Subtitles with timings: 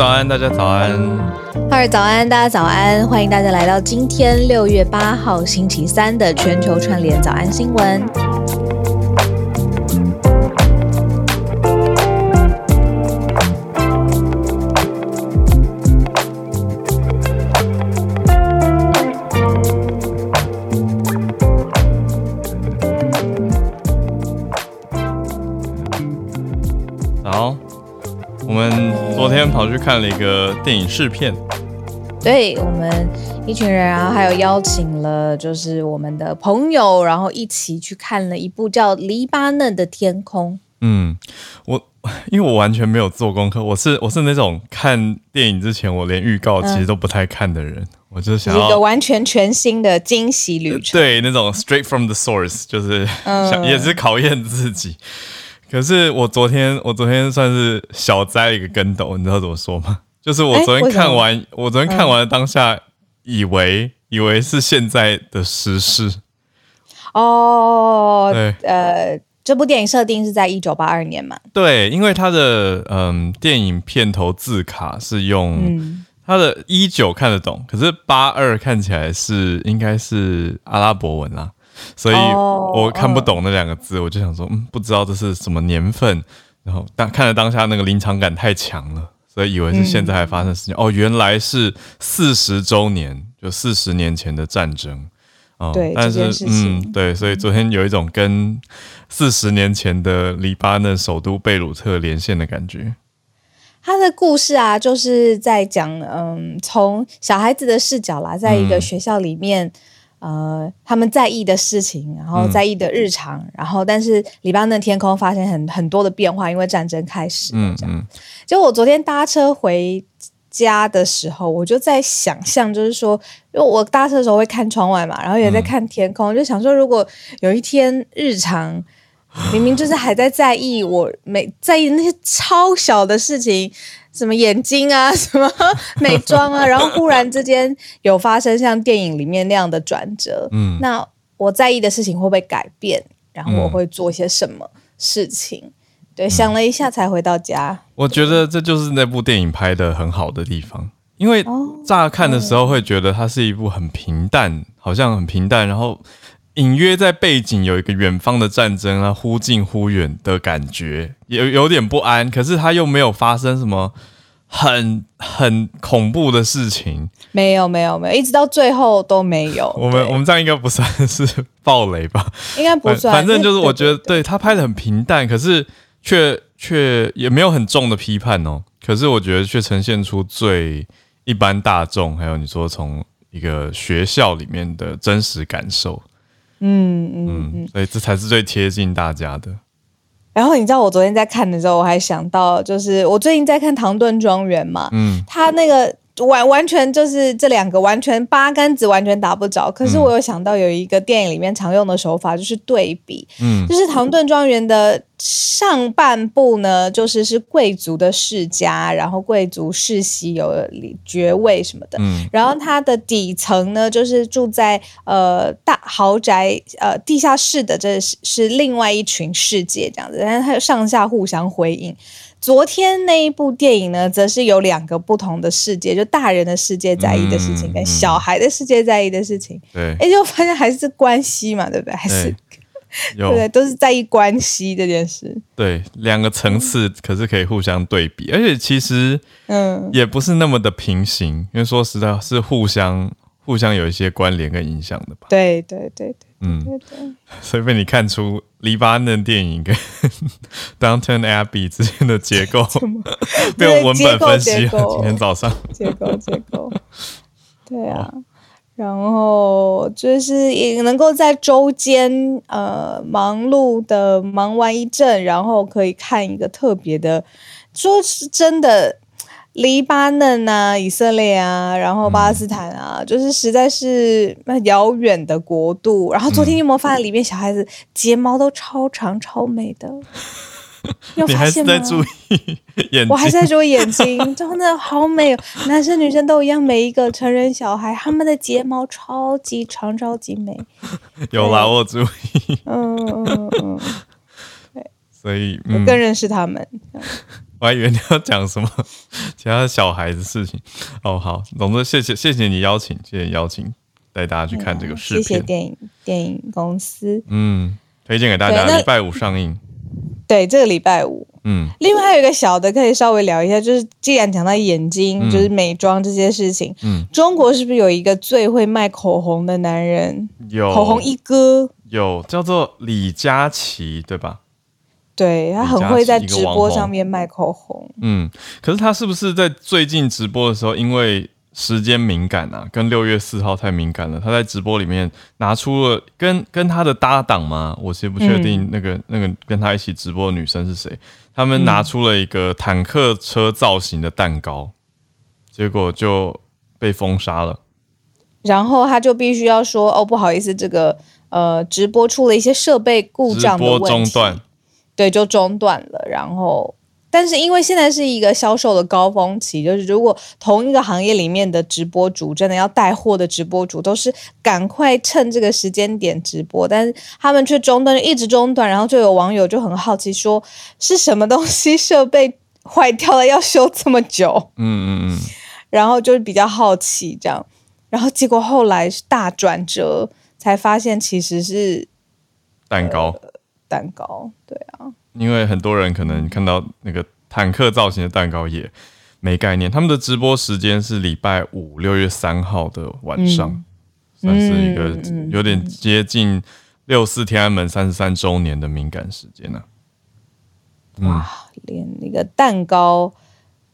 [0.00, 0.98] 早安，大家早安。
[1.68, 3.06] 哈尔早安，大家早安。
[3.06, 8.29] 欢迎大家来到今天六月八号星期三的全球串联早安新闻。
[29.90, 31.34] 看了一个电影试片，
[32.22, 33.08] 对，我们
[33.44, 40.52] 一群人然后，还有邀请了就是我们的朋友，然后一起去看了一部叫《黎巴嫩的天空》。
[40.80, 41.18] 嗯，
[41.64, 41.82] 我
[42.30, 54.96] 因为我完全没有做功课，我是我是那种看电影之前我连预告其实都不太看的人，嗯、我就想要一个完全全新的惊喜旅程，对，那种 straight from the source，就是想、嗯、也是考验自己。
[55.70, 60.00] 可是我昨天，我昨天算是小栽一个跟斗，你知道怎么说吗？
[60.20, 62.78] 就是我昨天看完，我昨天看完当下，
[63.22, 66.12] 以为、嗯、以为是现在的时事。
[67.14, 71.36] 哦，对，呃，这部电影设定是在一九八二年嘛？
[71.52, 81.50] 对，因为它的嗯电影片头字卡是用它的一九看得懂，可是八二看起来是应该是阿拉伯文啦。
[81.96, 86.22] 所以我看不懂那两个字，oh, 我就想说，嗯，不知道这是什么年份。
[86.62, 90.74] 然后当看了当下那个临场感太强了，所以以为是现在还发生的事情。
[90.74, 95.08] 嗯、哦，原来是四十周年，就四十年前的战争。
[95.56, 98.60] 哦，对，但是嗯，对，所以昨天有一种跟
[99.08, 102.94] 四十年前的黎巴嫩首都贝鲁特连线的感觉。
[103.82, 109.72] 他的故事啊，就是在讲，嗯，从小孩子的视角啦，在一个学校里面。
[110.20, 117.52] 嗯呃，他们在意的事情，然后在意的日常，嗯、然后但是黎巴嫩天空发生很很多的变化，因为战争开始。
[117.54, 118.04] 嗯嗯。
[118.46, 120.04] 就我昨天搭车回
[120.50, 123.18] 家的时候，我就在想象，就是说，
[123.54, 127.06] 因为我搭车的时候会看窗外嘛，然后也在看天空，嗯、就想说，如果
[127.40, 128.82] 有一天日常
[129.52, 133.72] 明明就是还在在意我没在意那些超小的事情。
[134.12, 135.48] 什么眼睛啊， 什么
[136.00, 143.00] 美妆啊，然后忽然之间有发生像电影里面那样的转折，嗯，那我在意的事情会不会改变？
[143.32, 144.68] 然后我会做些什么
[144.98, 145.62] 事情？
[145.64, 145.72] 嗯、
[146.16, 147.78] 对，想了一下才回到家。
[147.94, 151.44] 我觉得这就是那部电影拍的很好的地方，因为
[151.86, 156.00] 乍看的时候会觉得它是一部很平淡，好像很平淡，然后。
[156.54, 162.30] 隐约在背景有一个远方的战争啊，忽近忽远的感觉，有有点不安。
[162.30, 163.92] 可是它又没有发生什么
[164.46, 169.72] 很很恐怖的事情，没有没有没有，一直到最后都没有。
[169.78, 171.24] 我们我们这样应该不算是
[171.62, 172.26] 暴雷吧？
[172.58, 173.14] 应该不算。
[173.14, 175.64] 反正就是我觉得，对他拍的很平淡，可是
[176.02, 178.64] 却却也没有很重的批判哦。
[178.84, 180.84] 可是我觉得却呈现出最
[181.24, 186.02] 一般大众，还有你说从一个学校里面的真实感受。
[186.60, 189.50] 嗯嗯嗯，所以这才是最贴近大家的。
[190.32, 195.94] 然后你知道我昨天在看的时候，我还想到，就是我最近在看《唐顿庄园》嘛，嗯，他那个。
[196.26, 210.50] 完完全就是这两个完全八竿子完全打不着，可是我有想到有一个电影里面常用的手法就是对比，嗯，就是唐顿庄园的上半部呢，就是是贵族的世家，然后贵族世袭有
[211.04, 221.94] 爵位什么的，嗯，然后它的底层呢，就是住在呃大豪宅呃地下室的，这是是另外一群世界这样子，但是它上下互相辉映。
[222.40, 229.60] 昨天那一部电影呢，则是有两个不同的世界，就大人的世界在意的事情，跟小孩的世界在意的事情。
[229.74, 231.94] 对，哎，就发现还是关系嘛，对不对？
[231.94, 232.34] 还是
[233.16, 233.48] 对对？
[233.48, 235.36] 都是在意关系这件事。
[235.54, 243.10] 对，两个层次可是可以互相对比，而且其实嗯，也不是那么的平行，因为说实在，是互相
[243.44, 245.26] 互相有一些关联跟影响的吧。
[245.30, 246.64] 对对对对，嗯，
[247.40, 248.42] 所以被你看出。
[248.60, 249.74] 黎巴嫩电影跟
[250.78, 252.62] 《Downton Abbey》之间的结构，
[253.56, 254.86] 被我文本分析了。
[254.90, 256.70] 今天早上结构结构，
[257.66, 258.12] 对啊，
[258.80, 267.22] 然后就是也能够在周间呃忙碌的忙完一阵，然后可以看一个特别的，
[267.74, 268.96] 说是真的。
[269.52, 276.12] 黎巴嫩啊，以色列啊，然后巴勒斯坦啊，嗯、就是实在是遥远的国度。
[276.12, 279.92] 然后昨天你有没有发现里面小孩子睫毛都超长超美的？
[281.16, 282.06] 你，你还是 在注意
[282.90, 283.08] 眼睛？
[283.08, 285.36] 我还是在注意眼睛，真的好美，
[285.66, 286.62] 男生女生都一样。
[286.62, 290.58] 每一个成人小孩，他们的睫毛超级长，超级美。
[291.30, 292.58] 有啦，我注意。
[292.64, 293.80] 嗯嗯嗯，
[294.72, 296.66] 对，所以、嗯、我更认识他们。
[297.60, 298.70] 我还以为你要讲什么
[299.36, 300.58] 其他小孩的事情。
[301.02, 303.74] 哦，好，总之谢谢谢谢你邀请，谢谢邀请
[304.14, 305.22] 带大家去看这个视频。
[305.22, 307.22] 谢谢电影电影公司。
[307.28, 307.76] 嗯，
[308.06, 309.58] 推荐给大家，礼拜五上映。
[310.30, 311.26] 对，这个礼拜五。
[311.42, 320.28] 嗯，另外还有一个小的可以稍微聊一下，就是既然讲到眼睛，嗯、就是美妆这些事情，嗯，中国是不是有一个最会卖口红的男人？
[320.48, 324.38] 有口红一哥，有叫做李佳琦，对吧？
[325.16, 327.90] 对，他很会在直播上面卖口红。
[328.00, 328.30] 嗯，
[328.62, 331.28] 可是他是不是在最近直播的时候，因为
[331.60, 337.76] 时间敏感啊，跟六月四号太敏感了，他在直播里面拿出了跟跟他的搭档吗？
[337.82, 340.98] 我其实不确定那个、嗯、那个跟他一起直播的女生是谁。
[341.34, 344.70] 他们拿出了一个坦克车造型的蛋糕，
[345.50, 346.40] 结果就
[346.78, 347.60] 被封杀了。
[348.42, 350.96] 然后他就必须要说：“哦，不好意思，这个
[351.28, 354.40] 呃，直播出了一些设备故障的问题，直播中断。”
[354.96, 356.08] 对，就中断了。
[356.10, 356.74] 然后。
[357.10, 370.42] 但是因为现在是一个销售的高峰期，就是如果同一个行业里面的直播主真的要带货的直播主都是赶快趁这个时间点直播，但是他们却中断，一直中断，然后就有网友就很好奇说
[370.78, 374.50] 是什么东西设备坏掉了要修这么久？
[374.56, 375.18] 嗯嗯嗯，
[375.70, 377.44] 然后就是比较好奇这样，
[377.88, 380.08] 然后结果后来是大转折，
[380.38, 381.88] 才发现其实是
[382.68, 383.32] 蛋糕，呃，
[383.66, 384.92] 蛋糕，对啊。
[385.14, 388.70] 因为很多人可能看到那个坦克造型的蛋糕也
[389.20, 393.64] 没概念，他们的直播时间是礼拜五六月三号的晚上，嗯、
[394.14, 394.96] 算是一个
[395.30, 396.42] 有点接近
[396.86, 399.62] 六四天安门三十三周年的敏感时间呢、
[401.02, 401.06] 啊。
[401.06, 401.30] 哇，
[401.62, 403.12] 连那个蛋糕，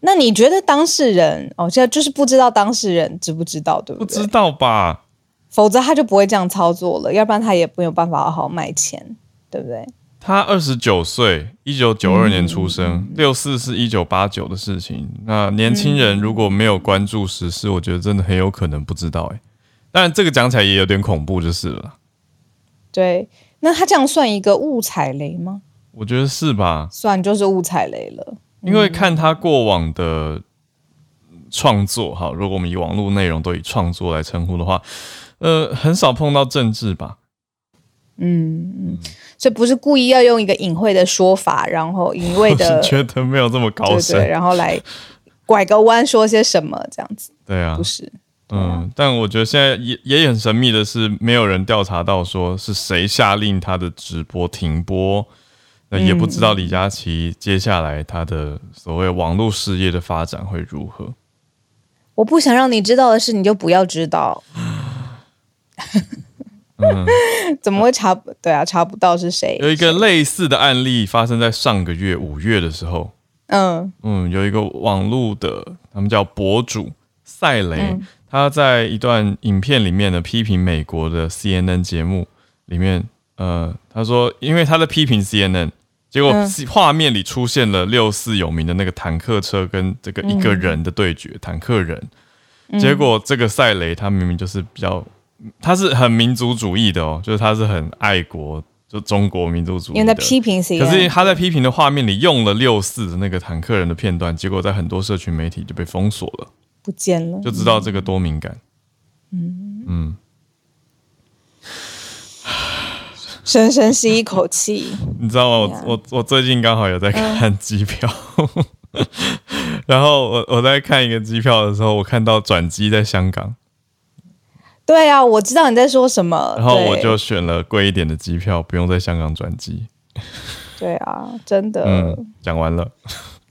[0.01, 4.17] 那你觉得当事人哦，现在就是不知道当事人知不知道，对不对？
[4.17, 5.05] 不知道吧？
[5.49, 9.17] 否则他就不会这样操作了，要不然他也没有办法好好卖钱，
[9.51, 9.87] 对不对？
[10.27, 15.09] 他二十九岁，一九九二年出生，六四是一九八九的事情。
[15.25, 19.31] 那年轻人如果没有关注时事，我觉得真的很有可能不知道。
[19.33, 19.41] 哎，
[19.93, 21.95] 当然这个讲起来也有点恐怖，就是了。
[22.91, 23.29] 对，
[23.61, 25.63] 那他这样算一个误踩雷吗？
[25.93, 28.35] 我觉得是吧，算就是误踩雷了。
[28.63, 30.43] 因为看他过往的
[31.53, 34.83] 创作，哈，如果我们以网络内容都以创作来称呼的话，
[35.39, 37.19] 呃，很少碰到政治吧。
[38.19, 38.99] 嗯嗯。
[39.39, 44.81] 所以不是故意要用一个隐晦的说法，然后隐晦的 觉得没有这么高深，对对，然后来
[45.45, 47.31] 拐个弯说些什么这样子。
[47.45, 48.11] 对啊，不是，
[48.49, 55.27] 嗯，但我觉得现在也也很神秘的是，没有人调查到说是谁下令他的直播停播，
[55.91, 61.15] 那也不知道李佳琦接下来他的所谓网络事业的发展会如何。
[62.15, 64.43] 我不想让你知道的事，你就不要知道。
[66.79, 67.07] 嗯，
[67.63, 68.33] 怎么会查不？
[68.43, 69.57] 对啊，查不到是谁？
[69.63, 73.13] 有一个类似的案例发生在上个月五月的时候。
[73.49, 75.65] 嗯嗯，有一个网络的，
[75.95, 76.91] 他们叫博主
[77.23, 82.27] 赛雷，嗯、他在一段影片里面呢批评美国的 CNN 节目
[82.65, 85.71] 里面，呃，他说因为他在批评 CNN，
[86.11, 86.33] 结果
[86.69, 92.03] 画面里出现了六四有名的那个坦克车跟这个一个人的对决，嗯、坦克人，
[92.81, 95.03] 结果这个赛雷他明明就是比较。
[95.61, 100.01] 他是很民族主义的哦，就是他是很爱国，就中国民族主义的。
[100.01, 106.49] 因为在批评 CNN，可是他在批评的画面里用了六四的那个坦克人的片段，结果在很多社群媒体就被封锁了，
[106.83, 108.59] 不见了，就知道这个多敏感。
[109.33, 110.17] 嗯嗯，
[113.45, 114.87] 深深吸一口气。
[115.21, 115.83] 你知道吗？
[115.85, 118.09] 我我我最近刚好有在看机票，
[118.95, 119.05] 嗯、
[119.87, 123.57] 然后我我在看一个机票的时候，我看到转机在香港。
[124.87, 126.55] 对啊，我知道你在说什么。
[126.57, 129.85] 然后我就选了贵一点的机票，不用在香港转机。
[130.79, 131.83] 对啊，真的。
[131.85, 132.87] 嗯，讲完了，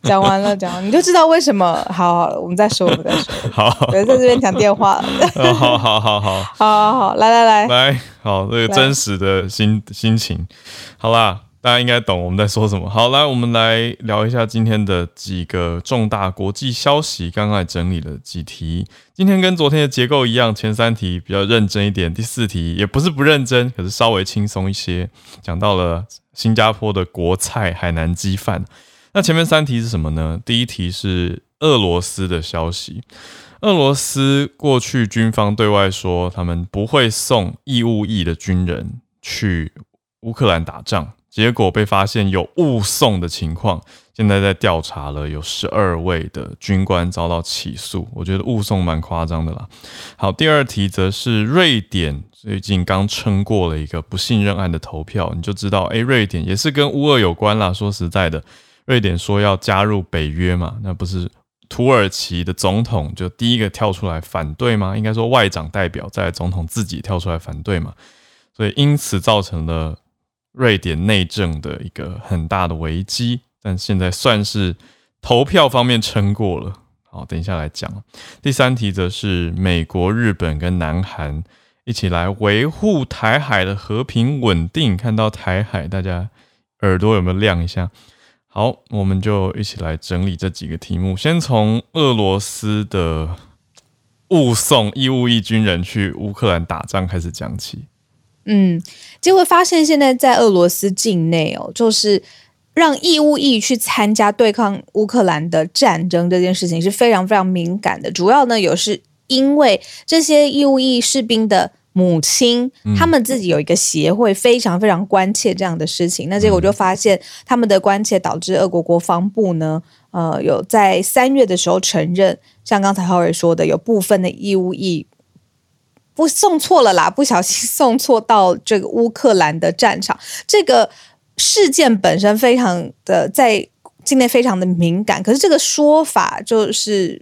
[0.02, 1.76] 讲完了，讲完你就知道为什么。
[1.90, 3.34] 好好了，我们再说， 我们再说。
[3.52, 5.04] 好，别，在这边讲电话了。
[5.54, 10.48] 好好好好好好好，来来来来，好，这个真实的心心情，
[10.98, 11.42] 好啦。
[11.66, 12.88] 大家应该懂我们在说什么。
[12.88, 17.32] 好，来，我们来聊一下今天的几个重大国际消息。
[17.32, 25.10] 刚刚整理了几题，今天跟昨天的结构一样，前三题比较认真一点，第四题也不是不认真，可是稍微轻松一些，
[25.42, 26.06] 讲到了
[26.36, 28.64] 新加坡的国菜海南鸡饭。
[29.14, 30.40] 那前面三题是什么呢？
[30.46, 33.02] 第一题是俄罗斯的消息，
[33.62, 39.72] 俄罗斯过去军方对外说，他们不会送义务役的军人去
[40.20, 41.14] 乌克兰打仗。
[41.36, 43.82] 结果被发现有误送的情况，
[44.14, 48.08] 现在在调查了，有十二位的军官遭到起诉。
[48.14, 49.68] 我觉得误送蛮夸张的啦。
[50.16, 57.74] 好，第二题则是瑞典最近刚撑过了一个不信任案的投票，你就知道，诶，瑞典也是跟乌俄有关啦。
[57.74, 58.42] 说实在的，
[58.86, 61.30] 瑞典说要加入北约嘛，那不是
[61.68, 64.96] 土耳其的总统就第一个跳出来反对吗？
[64.96, 67.94] 应该说外长代表在总统自己跳出来反对嘛，
[68.56, 69.98] 所以因此造成了
[70.56, 73.42] 瑞典内政的一个很大的危机。
[73.62, 74.76] 但现在算是
[75.22, 76.74] 投票方面撑过了。
[77.04, 78.04] 好，等一下来讲。
[78.42, 81.44] 第三题则是美国、日本跟南韩
[81.86, 84.96] 一起来维护台海的和平稳定。
[84.96, 86.30] 看到台海，大家
[86.82, 87.90] 耳朵有没有亮一下？
[88.48, 91.18] 好，我们就一起来整理这几个题目。
[91.18, 93.36] 先从俄罗斯的
[94.30, 97.86] 误送义务役军人去乌克兰打仗开始讲起。
[98.46, 98.82] 嗯，
[99.20, 102.22] 结果发现现在在俄罗斯境内哦，就是。
[102.76, 108.12] 让义务役去参加对抗乌克兰的战争这件事情是非常非常敏感的。
[108.12, 116.28] 主要呢，有是因为这些义务役士兵的母亲，他们自己有一个协会，非常非常关切这样的事情。
[116.28, 125.08] 那结果就发现，他们的关切导致俄国国防部呢，呃，有在三月的时候承认，像刚才浩瑞说的，有部分的义务役
[126.16, 130.18] 不送错了啦，不小心送错到这个乌克兰的战场，
[130.48, 130.90] 这个。
[131.38, 133.68] 事件本身非常的在
[134.06, 137.22] 境内非常的敏感，可是这个说法就是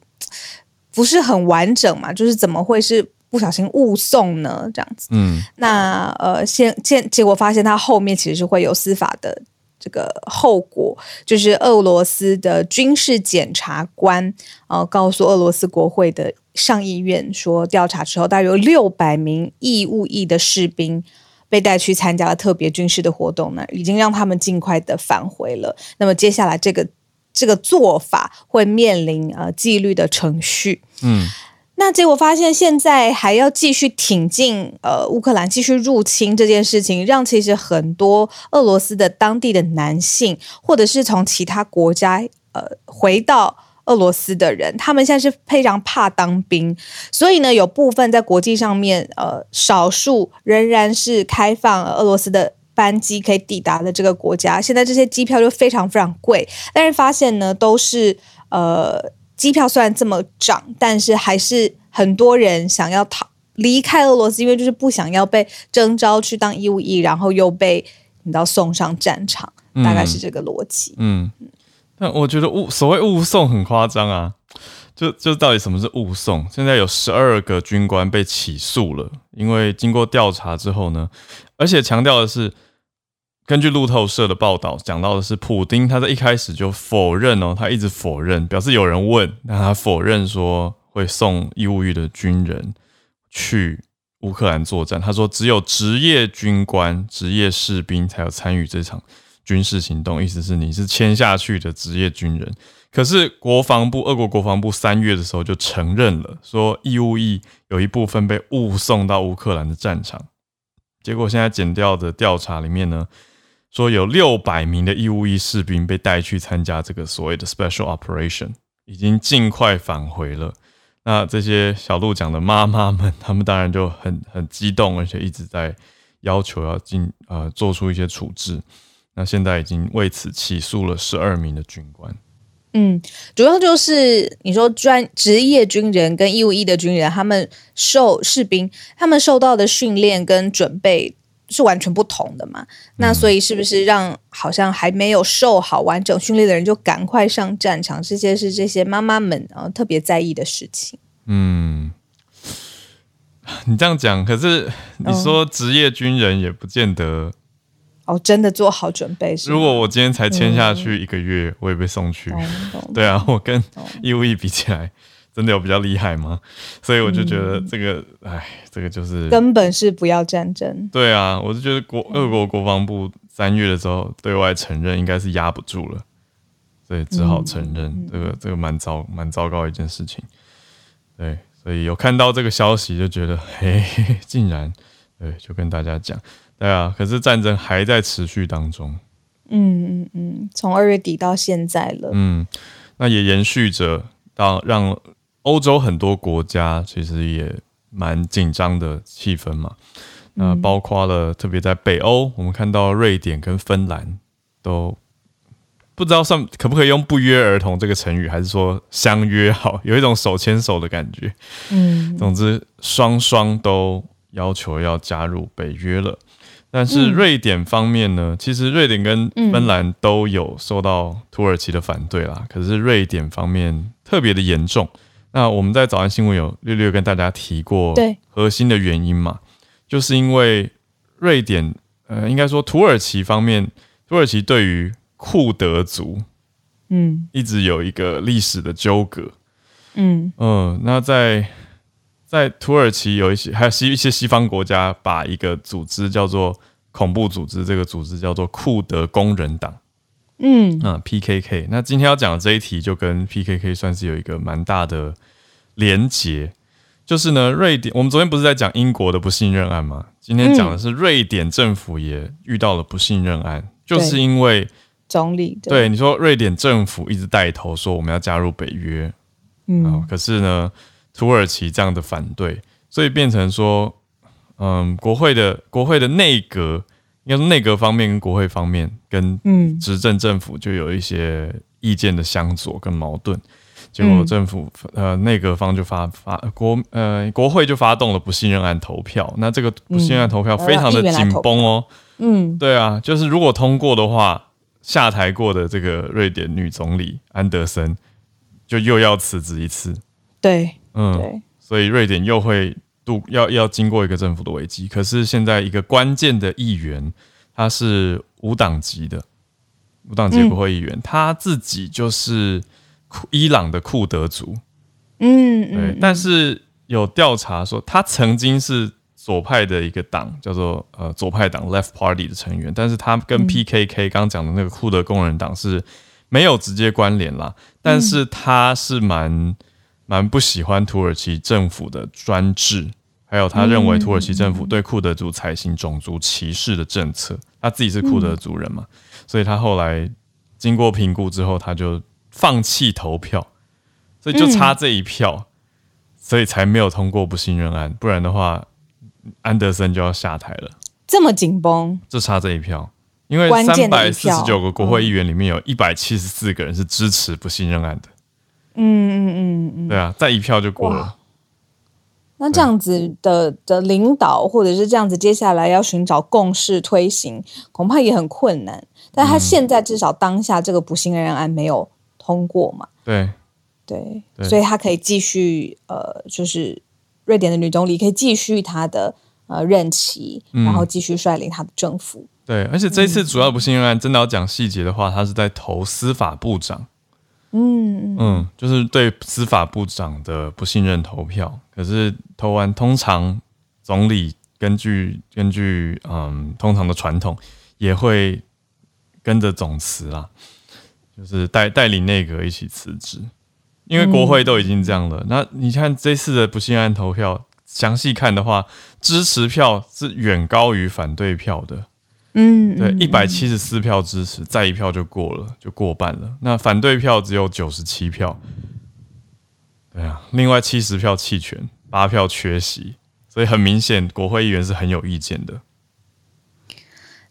[0.94, 2.14] 不是很完整嘛？
[2.14, 4.70] 就是怎么会是不小心误送呢？
[4.72, 9.42] 这样子，嗯，那呃，现现结果发现他后面其实是会有司法的
[9.84, 14.34] 这个后果，就是俄罗斯的军事检察官
[14.68, 21.04] 呃告诉俄罗斯国会的上议院说，调查之后大约有六百名义务役的士兵。
[21.50, 25.76] 被带去参加了特别军事的活动呢，已经让他们尽快的返回了。
[26.00, 26.88] 那么接下来这个
[27.32, 30.82] 这个做法会面临呃纪律的程序。
[31.04, 31.28] 嗯，
[31.76, 42.22] 那结果发现现在还要继续挺进呃乌克兰继续入侵这件事情，让其实很多俄罗斯的当地的男性，或者是从其他国家
[42.54, 43.58] 呃回到。
[43.86, 46.74] 俄罗斯的人，他们现在是非常怕当兵，
[47.12, 56.48] 所以呢，有部分在国际上面，呃，少数仍然是开放俄罗斯的班机可以抵达的这个国家，现在这些机票就非常非常贵。
[56.74, 58.18] 但是发现呢，都是
[58.52, 59.12] 呃，
[59.44, 67.84] 机票虽然这么涨，但是还是很多人想要逃离开俄罗斯，因为就是不想要被征召去当义务役，然后又被
[68.24, 69.52] 你知道送上战场，
[69.84, 70.96] 大概是这个逻辑。
[70.98, 71.30] 嗯。
[71.42, 71.50] 嗯
[71.98, 74.34] 那我觉得误所谓误送很夸张啊，
[74.96, 76.46] 就就到底什么是误送？
[76.50, 81.10] 现在有十二个军官被起诉了，因为经过调查之后呢，
[81.56, 82.52] 而且强调的是，
[83.46, 92.74] 根据路透社的报道讲到的是，普丁他在一开始就否认哦，他一直否认，表示有人问，那他否认说会送义务役的军人
[93.30, 93.84] 去
[94.22, 99.02] 乌克兰作战，他说只有职业军官、职业士兵才有参与这场。
[99.44, 102.50] 军事行动，意思是你是签下去的职业军人。
[102.90, 110.28] 可是国防部，俄国国防部三月的时候就承认了，说义务役有一部分被误送到乌克兰的战场。
[111.02, 113.06] 结果现在检调的调查里面呢，
[113.74, 118.52] 说有六百名的义务役士兵被带去参加这个所谓的 special operation，
[118.86, 120.54] 已经尽快返回了。
[121.04, 125.76] 那这些小鹿讲的妈妈们，他们当然就很很激动，而且一直在
[126.22, 128.62] 要求要进呃做出一些处置。
[129.16, 132.16] 那现在已经为此起诉了十二名的军官。
[132.74, 133.02] 嗯，
[133.36, 141.16] 主要就是你说专职业军人跟义务役的军人，他们受士兵，他们受到的训练跟准备
[141.54, 142.62] 是完全不同的嘛？
[142.62, 142.68] 嗯、
[142.98, 148.02] 那所以是不是让好像还没有受好完整训练的人就赶快上战场？
[148.02, 151.00] 这些是这些妈妈们啊特别在意的事情。
[151.28, 151.92] 嗯，
[153.66, 157.32] 你这样讲，可是你说职业军人也不见得。
[158.06, 159.50] 哦，真的做好准备是。
[159.50, 162.34] 如果我今天才签下去一个月，嗯、我也被送去。
[162.94, 163.64] 对啊，我跟
[164.02, 164.92] 义务役比起来，
[165.34, 166.40] 真的有比较厉害吗？
[166.82, 170.88] 所以我就觉得这个，哎、嗯，这个就是根本是不要战争。
[170.92, 176.04] 对啊，我就觉得国俄国国防部三月的时候对外承认，应该是压不住了，
[176.88, 180.24] 所以只好承认、嗯、这个这个蛮糟蛮糟糕的一件事情。
[181.18, 184.72] 对，所以有看到这个消息就觉得，嘿， 嘿，竟然，
[185.18, 186.20] 对，就跟大家讲。
[186.60, 188.96] 对啊，可是战争还在持续当中。
[189.50, 192.10] 嗯嗯嗯，从二月底到现在了。
[192.14, 192.48] 嗯，
[192.98, 194.98] 那也延续着到让
[195.44, 197.56] 欧洲很多国家其实也
[197.90, 199.76] 蛮紧张的气氛嘛。
[200.34, 204.18] 那包括了特别在北欧，我们看到瑞典跟芬兰
[204.64, 204.98] 都
[205.94, 211.32] 不知道算可不可以用不约而同这个成语，还是说相约好，有一种手牵手的感觉。
[211.70, 216.18] 嗯，总之双双都要求要加入北约了。
[216.72, 222.38] 但是瑞典方面呢，嗯、其实瑞典跟芬兰都有受到土耳其的反对啦。
[222.40, 224.90] 嗯、可是瑞典方面特别的严重。
[225.34, 228.18] 那我们在早安新闻有略略跟大家提过，对。
[228.30, 229.42] 核心的原因嘛，
[229.88, 230.72] 就是因为
[231.18, 231.76] 瑞典，
[232.08, 233.70] 呃，应该说土耳其方面，
[234.08, 236.22] 土耳其对于库德族，
[236.88, 239.34] 嗯，一直有一个历史的纠葛，
[239.96, 240.32] 嗯。
[240.38, 241.50] 嗯、呃，那在。
[242.26, 246.60] 在土耳其有一些，还有西一些西方国家，把一个组织叫做
[246.92, 249.72] 恐怖组织，这个组织叫做库德工人党，
[250.40, 251.68] 嗯啊 PKK。
[251.70, 255.14] 那今天要讲的这一题，就跟 PKK 算是有一个蛮大的
[255.76, 256.54] 连结。
[257.06, 260.08] 就是呢，瑞典，我们昨天不是在讲英国的不信任案吗？
[260.20, 264.68] 今天讲的是瑞典政府也遇到了不信任案，嗯、就是因为
[265.10, 269.14] 总理对，对你说，瑞典政府一直带头说我们要加入北约，
[269.68, 270.72] 嗯，可是呢。
[271.16, 272.60] 土耳其这样的反对，
[272.90, 274.02] 所以变成说，
[274.58, 276.84] 嗯，国会的国会的内阁，
[277.26, 279.40] 应该说内阁方面跟国会方面跟
[279.80, 283.40] 执政政府就有一些意见的相左跟矛盾，
[283.92, 291.86] 结果政府呃内阁方就发发国呃国会就发动了不信任案投票，那这个不信任案投票非常的紧绷哦，
[292.18, 294.50] 嗯，对啊，就是如果通过的话，
[294.82, 297.96] 下台过的这个瑞典女总理安德森
[298.68, 299.96] 就又要辞职一次，
[300.42, 300.76] 对。
[300.96, 304.88] 嗯，对，所以瑞典又会度要要经过一个政府的危机。
[304.88, 307.14] 可是现在一个关键的议员，
[307.56, 309.24] 他是无党籍的，
[310.10, 312.64] 无党籍国会议员，嗯、他自己就是
[313.32, 314.56] 伊朗的库德族。
[315.20, 315.92] 嗯，对。
[315.92, 325.84] 嗯、但是有调查说，他曾经是左派的一个党，叫做呃左派党 （Left Party） 的成员，但是他跟 PKK 刚讲的那个库德工人党是
[326.30, 327.56] 没有直接关联啦。
[327.82, 329.56] 但是他是蛮。
[330.14, 332.88] 蛮不喜欢土耳其政府的专制，
[333.26, 337.36] 还有他认为土耳其政府对库德族采行种族歧视的政策。
[337.60, 338.86] 他自己是库德族人嘛，
[339.26, 340.08] 所以他后来
[340.56, 342.00] 经过评估之后，他就
[342.30, 343.48] 放弃投票，
[344.22, 345.48] 所以就差这一票，
[346.16, 347.92] 所以才没有通过不信任案。
[348.00, 348.68] 不然的话，
[349.42, 350.70] 安德森就要下台了。
[351.08, 352.92] 这么紧绷，就差这一票，
[353.30, 358.10] 因为三百四十九个国会议员里面有一百七十四个人是支持不信任案的。
[358.76, 361.16] 嗯嗯嗯嗯，对啊，再一票就过了。
[362.38, 368.86] 那这样子的的领导，或者是这样子，接下来要寻找共识推行，恐怕也很困难。
[369.14, 372.88] 但他现在至少当下这个不信任案没有通过嘛？
[373.06, 373.30] 对
[373.86, 376.82] 对，所以他可以继续呃，就是
[377.26, 379.16] 瑞典的女总理可以继续她的
[379.48, 382.26] 呃任期，然后继续率领她的政府。
[382.46, 386.88] 对，而且这一次主要不信任案，真的要讲细节的话，他是在投司法部长。
[387.56, 393.40] 嗯嗯，就是对司法部长的不信任投票，可是投完，通常
[393.84, 397.38] 总理根据根据嗯通常的传统，
[397.78, 398.42] 也会
[399.22, 400.28] 跟着总辞啦，
[401.16, 403.20] 就是带带领内阁一起辞职，
[403.86, 405.20] 因为国会都已经这样了。
[405.22, 408.66] 嗯、那你看这次的不信任投票，详细看的话，
[409.00, 411.86] 支持票是远高于反对票的。
[412.34, 416.36] 嗯，对，一百七十四票支持，再一票就过了，就过半了。
[416.42, 418.40] 那反对票只有九十七票，
[419.94, 422.96] 对啊，另外七十票弃权，八票缺席，
[423.30, 425.62] 所以很明显，国会议员是很有意见的。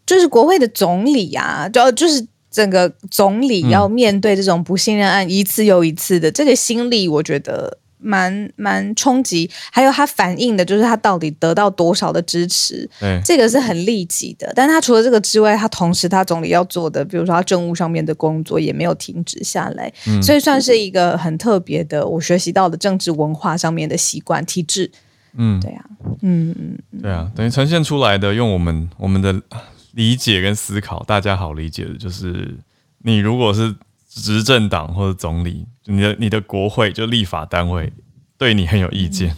[0.07, 7.79] 就是国会的总理啊，就就是整个总理要面对这种不信任案一次又一次的，嗯、这个心理，我觉得。
[8.03, 14.53] 蛮蛮冲击，还有他反映的就是他到底得到多少的支持，对这个是很立即的。
[14.55, 24.91] 但他除了这个之外，他同时他总理要做的，比如说他政务上面的工作也没有停止下来，嗯、所以算是一个很特别的，我学习到的政治文化上面的习惯体制。
[25.35, 25.85] 嗯，对啊，
[26.21, 29.41] 嗯嗯，对啊，等于呈现出来的，用我们我们的
[29.93, 32.57] 理解跟思考，大家好理解的，就是
[32.99, 33.75] 你如果是。
[34.15, 37.92] 执政党或者总理，你的你的国会就立法单位
[38.38, 39.37] 对你很有意见，嗯、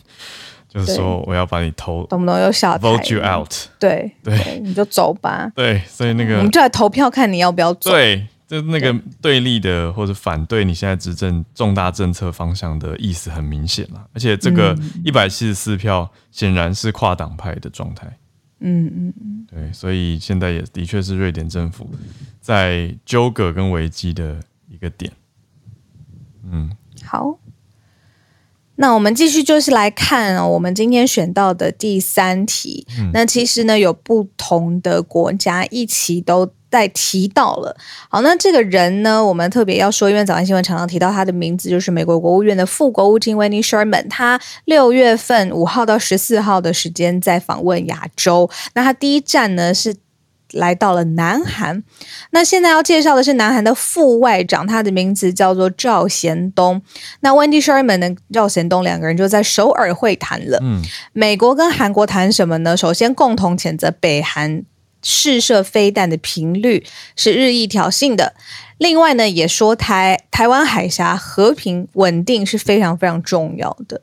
[0.68, 2.38] 就是说我要把你投，懂不懂？
[2.38, 5.50] 有小 vote you out，对对，对你就走吧。
[5.54, 7.90] 对，所以那个我们就来投票，看你要不要走。
[7.90, 18.06] 对，就那个对立的或者反对你现在执政重大政策方向的意思很明显了，而且这个一百七十四票显然是跨党派的状态。
[18.60, 21.90] 嗯嗯嗯，对，所以现在也的确是瑞典政府
[22.40, 24.38] 在纠葛跟危机的。
[24.66, 25.10] 一个点，
[26.50, 26.70] 嗯，
[27.04, 27.38] 好，
[28.76, 36.50] 那我们继续就是来看哦，我们今天选到的第三题，嗯、那其实呢有不同的国家一起都。
[36.70, 37.76] 在提到了，
[38.08, 44.08] 好，那这个人呢，我们特别要说，因为早安新闻常常提到他的名字，就是美国国务院的副国务卿 Wendy Sherman。
[44.08, 49.94] 他六月份五号到十四号的时间在访问亚洲，那他第一站呢是
[50.54, 51.82] 来到了南韩。
[52.30, 56.80] 那现在要介绍的是南韩的副外长，他的名字叫做赵贤东。
[57.20, 60.58] 那 Wendy Sherman 呢赵贤东两个人就在首尔会谈了。
[60.62, 62.76] 嗯，美国跟韩国谈什么呢？
[62.76, 64.64] 首先共同谴责北韩
[65.02, 68.34] 试射飞弹的频率是日益挑衅的。
[68.78, 74.00] 另外呢，也说台台湾海峡和平稳定是非常非常重要的。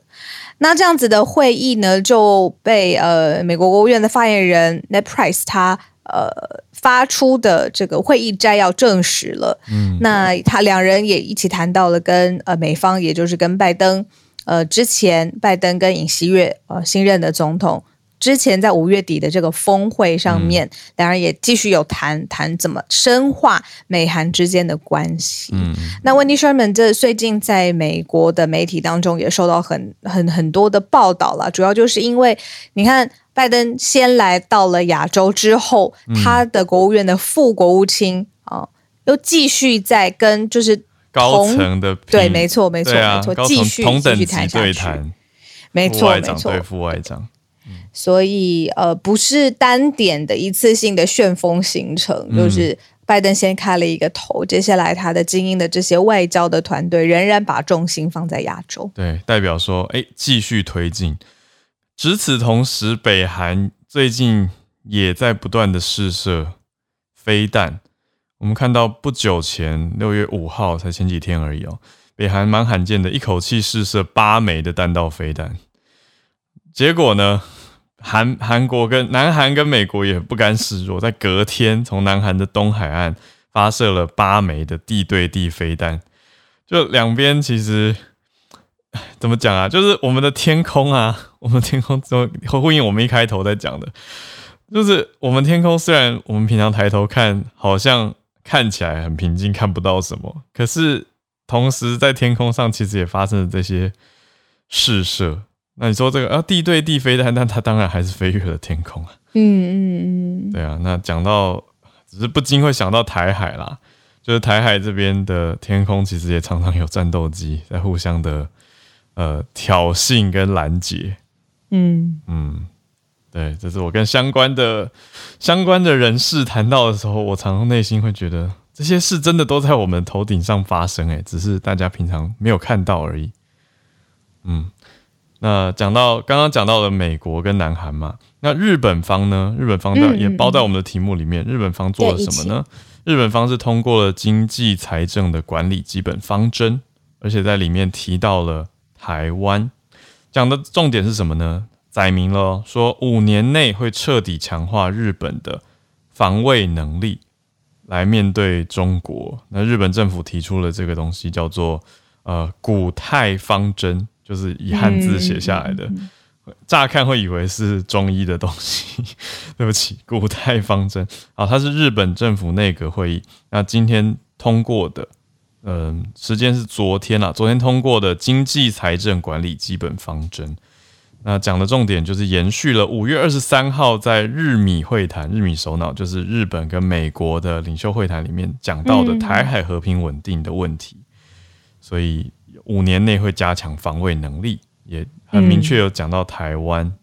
[0.58, 5.78] 那这样子的会议呢，就被呃美国国务院的发言人 Net Price 他
[6.12, 6.30] 呃
[6.72, 9.58] 发出的这个会议摘要证实了。
[9.70, 14.04] 嗯，那他两人也一起谈到了跟呃美方，也就是跟拜登
[14.44, 17.82] 呃之前拜登跟尹锡悦呃新任的总统。
[18.20, 25.52] 之前在五月底的这个峰会上面，两、嗯、人也继续有谈谈怎么深化美韩之间的关系。
[25.52, 32.38] 嗯，那 Wendy Sherman 这最近在美国的媒体当中也受到很很很多的报道了，主要就是因为
[32.74, 38.68] 你看拜登先来到了亚洲之后，嗯、他的国务院的副国务卿啊，
[39.04, 45.12] 又继续在跟就是高层的对，没错没错、啊、没错，继续同等级对谈
[45.70, 47.28] 没错没错，对副外长。
[47.92, 58.90] 所以，呃，不是单点的一次性的旋风行程，嗯、就是拜登先开了一个头，接下来他的精英的这些外交的团队仍然把重心放在亚洲。
[58.94, 61.16] 对，代表说，哎，继续推进。
[62.02, 64.50] 值此同时，北韩最近
[64.82, 66.54] 也在不断的试射
[67.14, 67.78] 飞弹。
[68.38, 71.78] 我们看到不久前六月五号，才前几天而已哦，
[72.16, 75.56] 北韩蛮罕见的，一口气试射八枚的弹道飞弹。
[76.74, 77.40] 结果呢？
[77.98, 83.14] 韩韩国跟南韩跟美国也不甘示弱，在隔天从南韩的东海岸
[83.52, 86.00] 发射了八枚的地对地飞弹。
[86.66, 87.94] 就两边其实
[89.18, 89.68] 怎么讲啊？
[89.68, 93.88] 就是我们的天空啊， 我们天空怎么呼应我们一开头在讲的，
[94.72, 101.06] 就是我们天空虽然我们平常抬头看，好像看起来很平静，看不到什么，可是
[101.46, 103.92] 同时在天空上其实也发生了这些
[104.68, 105.42] 试射。
[105.76, 109.12] 那你说这个啊，地对地飞弹，但它当然还是飞越了天空啊。
[109.32, 110.78] 嗯嗯嗯，对啊。
[110.82, 111.64] 那讲到，
[112.06, 113.78] 只是不禁会想到台海啦，
[114.22, 118.46] 就是台海这边的天空，其实也常常有战斗机在互相的
[119.14, 121.16] 呃挑衅跟拦截。
[121.70, 122.66] 嗯嗯，
[123.30, 124.90] 对，这是我跟相关的
[125.38, 133.30] 相关的人士谈到的时候，我常常内心会觉得，这些事真的都在我们头顶上发生，诶，只是大家平常没有看到而已。
[134.44, 134.70] 嗯。
[135.44, 139.56] 那讲到刚刚讲到的美国跟南韩嘛，那日本方呢？
[139.58, 141.42] 日本方的也包在我们的题目里面。
[141.42, 142.64] 嗯嗯、日本方做了什么呢？
[143.02, 146.80] 日本方是通过了经济财政的管理基本方针，
[147.18, 148.68] 而且在里面提到了
[149.02, 149.68] 台湾。
[150.30, 151.66] 讲的重点是什么呢？
[151.90, 155.60] 载明了说五年内会彻底强化日本的
[156.10, 157.20] 防卫能力，
[157.86, 159.42] 来面对中国。
[159.48, 161.82] 那日本政府提出了这个东西，叫做
[162.22, 164.06] 呃古泰方针。
[164.24, 165.90] 就是以汉字写下来的，
[166.66, 169.02] 乍看会以为是中医的东西。
[169.58, 175.06] 对不起，古泰方针啊，它是日本政府内阁会议，那今天通过的，
[175.64, 180.56] 嗯，时间是昨天啊，昨天通过的经济财政管理基本方针。
[181.24, 190.96] 那讲的重点就是延续了五月二十三号在日米会谈，日米首脑就是日本跟美国的领袖会谈里面讲到的台海和平稳定的问题，
[191.80, 192.30] 所以。
[192.66, 196.86] 五年内会加强防卫能力，也很明确有讲到台湾。
[196.86, 196.94] 嗯。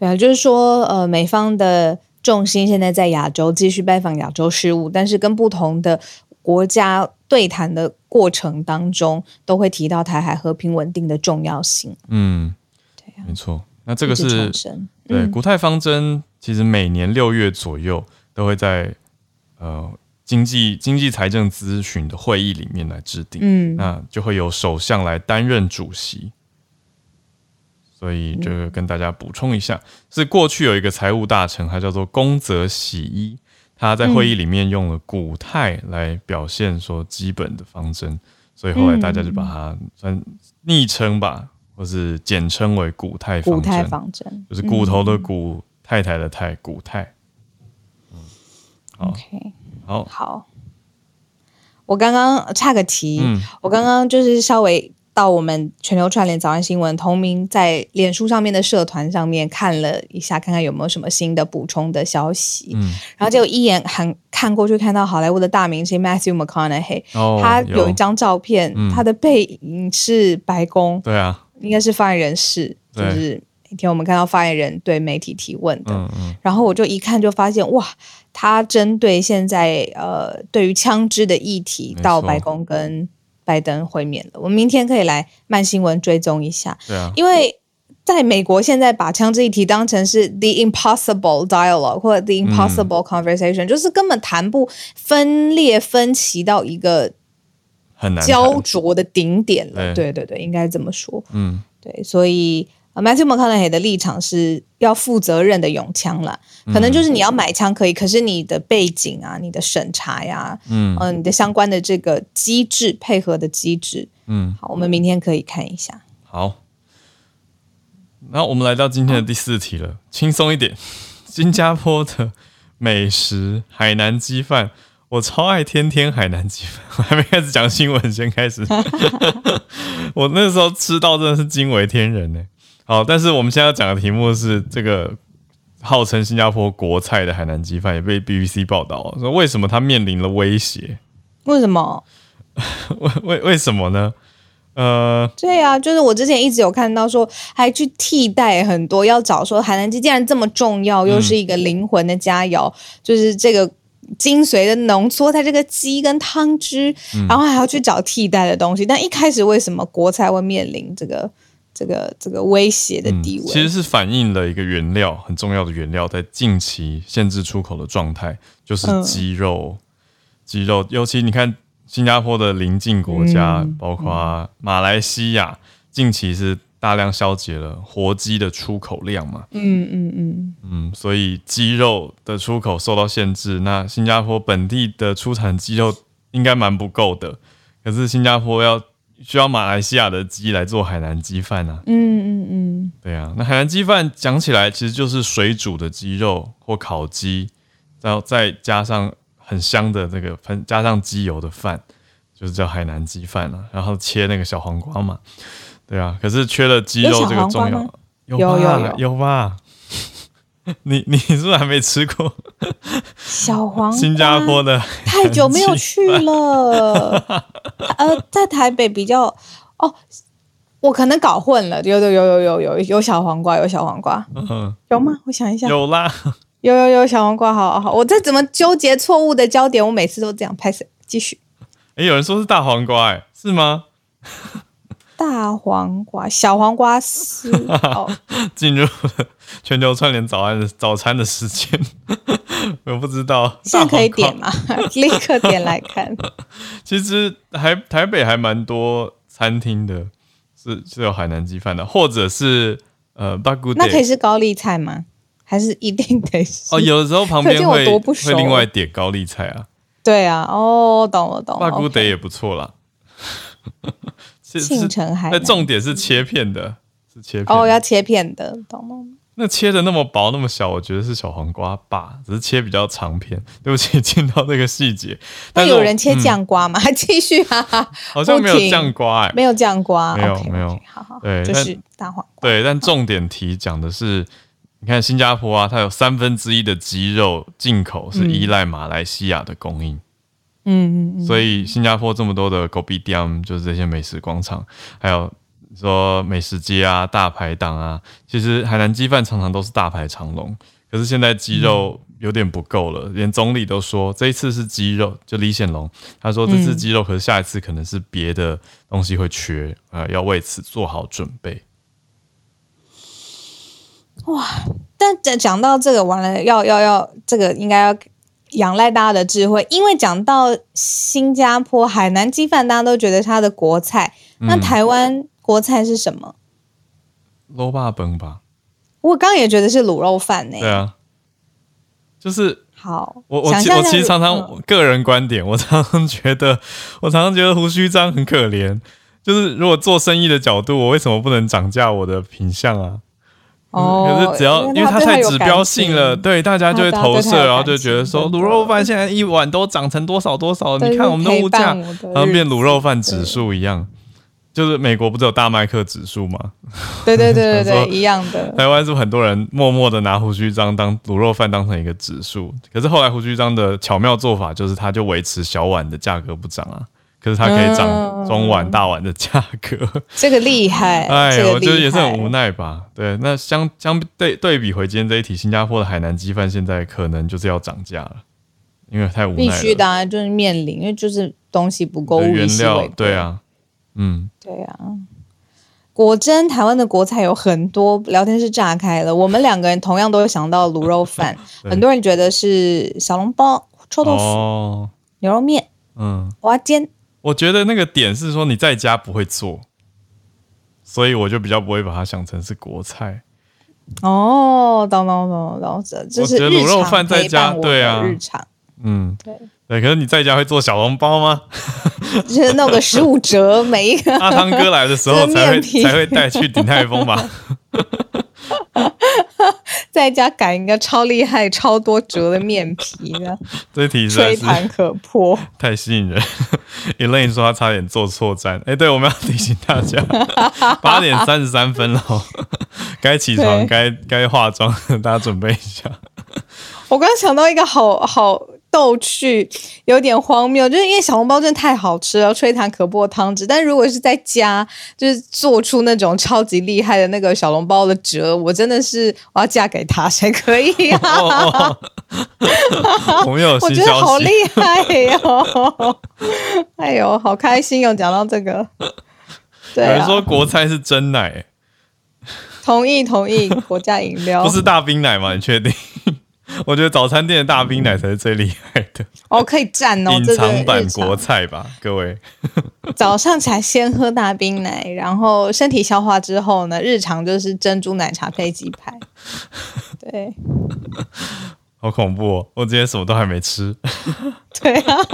[0.00, 6.00] 对啊，就是说，呃，美方的重心现在在亚洲，继续拜访亚洲事务，但是跟不同的
[6.42, 11.96] 国家对谈的过程当中，都会提到台海和平稳定的重要性。
[12.08, 12.54] 嗯，
[12.96, 13.64] 对啊，没错。
[13.84, 14.52] 那这个是
[15.06, 18.94] 对古泰方针，其实每年六月左右都会在
[19.58, 19.90] 呃。
[20.24, 26.32] 经济经济财政咨询的会议里面来制定，嗯，那就会由首相来担任主席。
[27.98, 29.78] 所以这个跟大家补充一下，
[30.08, 33.36] 是过去有一个财务大臣，他叫做宫泽喜一，
[33.82, 38.20] 他在会议里面用了古泰来表现说基本的方针，
[38.54, 40.22] 所以后来大家就把它算
[40.60, 43.60] 昵称吧，或是简称为古泰方针。
[43.60, 47.12] 古泰方针就是骨头的骨，太太的太，古泰。
[48.12, 48.18] 嗯，
[48.96, 49.14] 好。
[49.84, 50.46] 好，好，
[51.86, 62.72] 我刚刚岔个题，嗯、我刚刚就是稍微到我们全球串联早安新闻同名在脸书上面的社团上面看了一下，看看有没有什么新的补充的消息。
[62.74, 73.42] 嗯，然后就一眼很看过去，看到好莱坞的大明星 Matthew McConaughey，哦，他有一张照片，嗯、他的背影是白宫，对啊，应该是发言人是，就是。
[73.68, 77.82] 一天我们看到发言人对媒体提问的，嗯嗯，然后我就一看就发现，哇，
[78.30, 83.08] 他针对现在呃对于枪支的议题到白宫跟
[83.52, 84.40] 拜登会面了。
[84.40, 87.54] 我们明天可以来慢新闻追踪一下，对啊，因为
[88.02, 97.12] 在美国现在把枪支议题当成是 the impossible dialogue 或者 the impossible conversation，、嗯、就是根本谈不分裂分歧到一个
[97.92, 99.94] 很难焦灼的顶点了。
[99.94, 101.22] 对对对，应该这么说。
[101.32, 101.62] 嗯。
[101.82, 116.02] 对，所以 Matthew McConaughey 的立场是要负责任的用枪啦，可能就是你要买枪可以，可是你的背景啊、你的审查呀、嗯、呃，你的相关的这个机制配合的机制，嗯，好，我们明天可以看一下。
[116.22, 116.62] 好，
[118.30, 120.76] 那我们来到今天的第四题了，轻松一点，
[121.26, 122.32] 新加坡的
[122.76, 124.70] 美食海南鸡饭。
[125.08, 128.66] 我超爱天天海南鸡饭，我还没开始讲新闻，先开始。
[130.14, 132.42] 我那时候吃到真的是惊为天人呢。
[132.92, 135.10] 好，但是我们现在要讲的题目是这个
[135.80, 140.98] 号称新加坡国菜的海南鸡饭也被 BBC 报道说，为什么它面临了威胁？
[141.44, 142.04] 为什么？
[143.00, 144.12] 为为为什么呢？
[144.74, 153.70] 呃，对啊，就是我之前一直有看到说，还去替代很多，要找说海南鸡既然这么重要，又是一个灵魂的佳肴，嗯、就是这个。
[154.18, 156.94] 精髓的浓缩在这个鸡跟汤汁，
[157.28, 158.84] 然后还要去找替代的东西。
[158.84, 161.30] 嗯、但一开始为什么国菜会面临这个
[161.82, 163.44] 这个这个威胁的地位？
[163.44, 169.76] 嗯、其实是反映了一个原料很重要的原料在近期限制出口的状态，就是鸡肉。
[169.76, 169.82] 嗯、
[170.44, 175.58] 鸡肉，尤其你看新加坡的邻近国家，嗯、包括马来西亚，
[175.90, 176.58] 近期是。
[176.82, 179.44] 大量消解了活鸡的出口量嘛？
[179.52, 183.60] 嗯嗯嗯嗯，所以鸡肉的出口受到限制。
[183.60, 185.94] 那新加坡本地的出产鸡肉
[186.32, 187.38] 应该蛮不够的，
[187.84, 188.82] 可是新加坡要
[189.20, 191.82] 需要马来西亚的鸡来做海南鸡饭啊。
[191.86, 197.48] 嗯嗯嗯，对啊，那海南鸡饭讲起来其实就是水煮的鸡肉或烤鸡，
[198.00, 201.80] 然后再加上很香的这个喷加上鸡油的饭，
[202.34, 203.64] 就是叫海南鸡饭了。
[203.72, 205.18] 然后切那个小黄瓜嘛。
[205.86, 207.94] 对啊，可是缺了鸡肉这个重要，
[208.26, 209.56] 有有有有，有吧？
[210.84, 212.32] 你你是不是还没吃过
[213.16, 214.80] 小黄 新加坡的？
[215.04, 217.42] 太久没有去了。
[217.98, 219.24] 呃，在台北比较
[219.78, 219.92] 哦，
[220.80, 221.82] 我可能搞混了。
[221.82, 225.12] 有有有有有有有小黄瓜，有小黄瓜，嗯，有吗？
[225.26, 226.12] 我想一下，有啦，
[226.60, 227.92] 有有有小黄瓜，好好好。
[227.92, 229.84] 我这怎么纠结错误的焦点？
[229.84, 231.40] 我每次都这样拍摄，继续。
[231.96, 233.84] 哎，有人说是大黄瓜，哎，是吗？
[235.22, 237.48] 大黄瓜，小黄瓜丝。
[238.56, 238.90] 进入了
[239.62, 241.80] 全球串联早安的早餐的时间，
[242.84, 243.60] 我不知道。
[243.62, 244.50] 现在可以点吗？
[244.94, 246.12] 立刻点来看。
[246.82, 250.06] 其实还台北还蛮多餐厅的，
[250.60, 252.80] 是是有海南鸡饭的，或者是
[253.14, 253.72] 呃巴古。
[253.74, 255.04] 那可以是高丽菜吗？
[255.44, 256.74] 还是一定得是？
[256.74, 259.66] 哦，有的时候旁边会会另外点高丽菜啊。
[260.02, 261.70] 对啊，哦，懂了懂了。
[261.70, 262.74] 巴古德也不错啦。
[264.60, 266.76] 庆城海，那重点是切片的，
[267.12, 268.96] 是切片哦，要切片的，懂吗？
[269.34, 273.42] 那切的那么薄那么小，我觉得是小黄瓜吧，只是切比较长片。
[273.64, 275.18] 对不起， 进到这个细节。
[275.54, 276.78] 但有人切酱瓜吗？
[276.78, 277.90] 还 继续啊？
[278.12, 280.68] 好像没有酱瓜哎，没有酱瓜，没有没有。
[280.86, 282.42] 好好，对，就是大黄瓜。
[282.42, 284.26] 对，但重点题讲的是，
[284.80, 289.94] 你看新加坡啊，它有三分之一的鸡肉进口是依赖马来西亚的供应。
[289.94, 290.00] 嗯
[290.64, 294.64] 嗯嗯，所以新加坡这么多的 Kopitiam 就是这些美食广场，
[295.00, 295.32] 还有
[295.74, 300.56] 说美食街啊、大排档啊，其实海南鸡饭常常都是大排长龙。
[300.88, 311.62] 可是现在鸡肉有点不够了，嗯、连总理都说这一次是鸡肉，就李显龙他说这次鸡肉，可是下一次可能是别的东西会缺啊、呃，要为此做好准备。
[314.26, 314.46] 哇！
[314.96, 317.96] 但讲讲到这个完了，要要要，这个应该要。
[318.52, 324.14] 仰赖大家的智慧，因为讲到新加坡海南鸡饭，大家都觉得它的国菜。
[324.40, 326.34] 嗯、那台湾国菜是什么？
[327.54, 328.40] 卤肉饭吧。
[329.00, 330.58] 我刚刚也觉得是卤肉饭呢。
[330.58, 330.94] 对啊，
[332.18, 333.22] 就是好。
[333.28, 336.60] 我我我其实常常个人观点，我常常觉得，
[337.02, 338.80] 我常常觉得胡须张很可怜。
[339.22, 343.00] 就是如果做生意的角度，我为什么不能涨价我的品相啊？
[343.72, 351.74] 哦，可是只要因为它太指标性了，对大家就会投射，然后就觉得说卤肉饭现在一碗都涨成多少多少，你看我们的物价
[352.14, 353.86] 好像变卤肉饭指数一样，
[354.52, 356.38] 就是美国不是有大麦克指数吗？
[357.06, 358.52] 对对对对 对，一样的。
[358.52, 366.82] 台湾是很多人默默的拿胡须章当卤肉饭当成一个指数，可是后来胡须章的巧妙做法就是，它就维持小碗的价格不涨啊，
[367.22, 371.02] 可是它可以涨中碗、大碗的价格， 这个厉害。
[371.08, 372.82] 哎，我觉得也是很无奈吧。
[372.94, 378.16] 对，那相相对对比回今天这一题，新加坡的海南鸡饭现在可能就是要涨价了，
[378.90, 379.36] 因为太无奈了。
[379.36, 383.38] 必须的、啊，就是面临，因为就是东西不够，原料对啊，
[383.94, 384.78] 嗯，对啊。
[385.92, 389.14] 果真，台湾的国菜有很多，聊天室炸开了。
[389.14, 391.36] 我们两个人同样都有想到卤肉饭，
[391.70, 396.88] 很多人觉得是小笼包、臭豆腐、哦、牛肉面、嗯，蚵仔煎。
[397.22, 399.60] 我觉得那个点是说你在家不会做，
[400.82, 403.22] 所以我就比较不会把它想成是国菜。
[404.02, 408.46] 哦，懂懂懂懂，这这是卤肉饭在家对啊，日常，
[408.82, 409.34] 嗯，对
[409.68, 409.80] 对。
[409.80, 411.42] 可是你在家会做小笼包吗？
[412.26, 417.28] 就是弄个十五折，每一个 阿汤哥来的时候 才会才会带去鼎泰丰吧。
[419.90, 423.36] 在家擀一个超厉害、超多折的面皮呢，
[423.72, 426.22] 这 题吹弹可破， 太吸引人。
[426.98, 430.02] Elaine 说他差点坐错站，哎、欸，对，我们要提醒大家，
[430.80, 432.02] 八点三十三分了，
[433.00, 435.90] 该起床、该该化妆，大家准备一下。
[436.88, 438.40] 我刚想到一个好好。
[438.72, 439.46] 逗趣，
[439.84, 443.46] 有点荒谬，就是因为小笼包真的太好吃了，吹弹可破汤汁。
[443.46, 451.00] 但如果是在家，就是做出那种超级厉害的那个小笼包的折，我真的是我要嫁给他谁可以啊！
[451.02, 455.98] 哦哦、 我没有，我觉得好厉害哟、哦！
[456.76, 457.94] 哎呦，好开心哦！
[457.94, 458.66] 讲到这个，
[459.74, 461.44] 对、啊，有人说国菜是真奶，
[462.64, 465.34] 同意同意，国家饮料 不是大冰奶吗？
[465.34, 465.70] 你确定？
[466.66, 472.16] 我觉得早餐店的大冰奶才是最厉害的哦，可以蘸哦， 隐藏版国菜吧，各位。
[472.96, 478.92] 早上起来先喝大冰奶，然后身体消化之后呢，日常就是珍珠奶茶配鸡排。
[480.00, 480.34] 对，
[481.82, 482.46] 好恐怖哦！
[482.54, 483.74] 我今天什么都还没吃。
[484.62, 484.96] 对啊。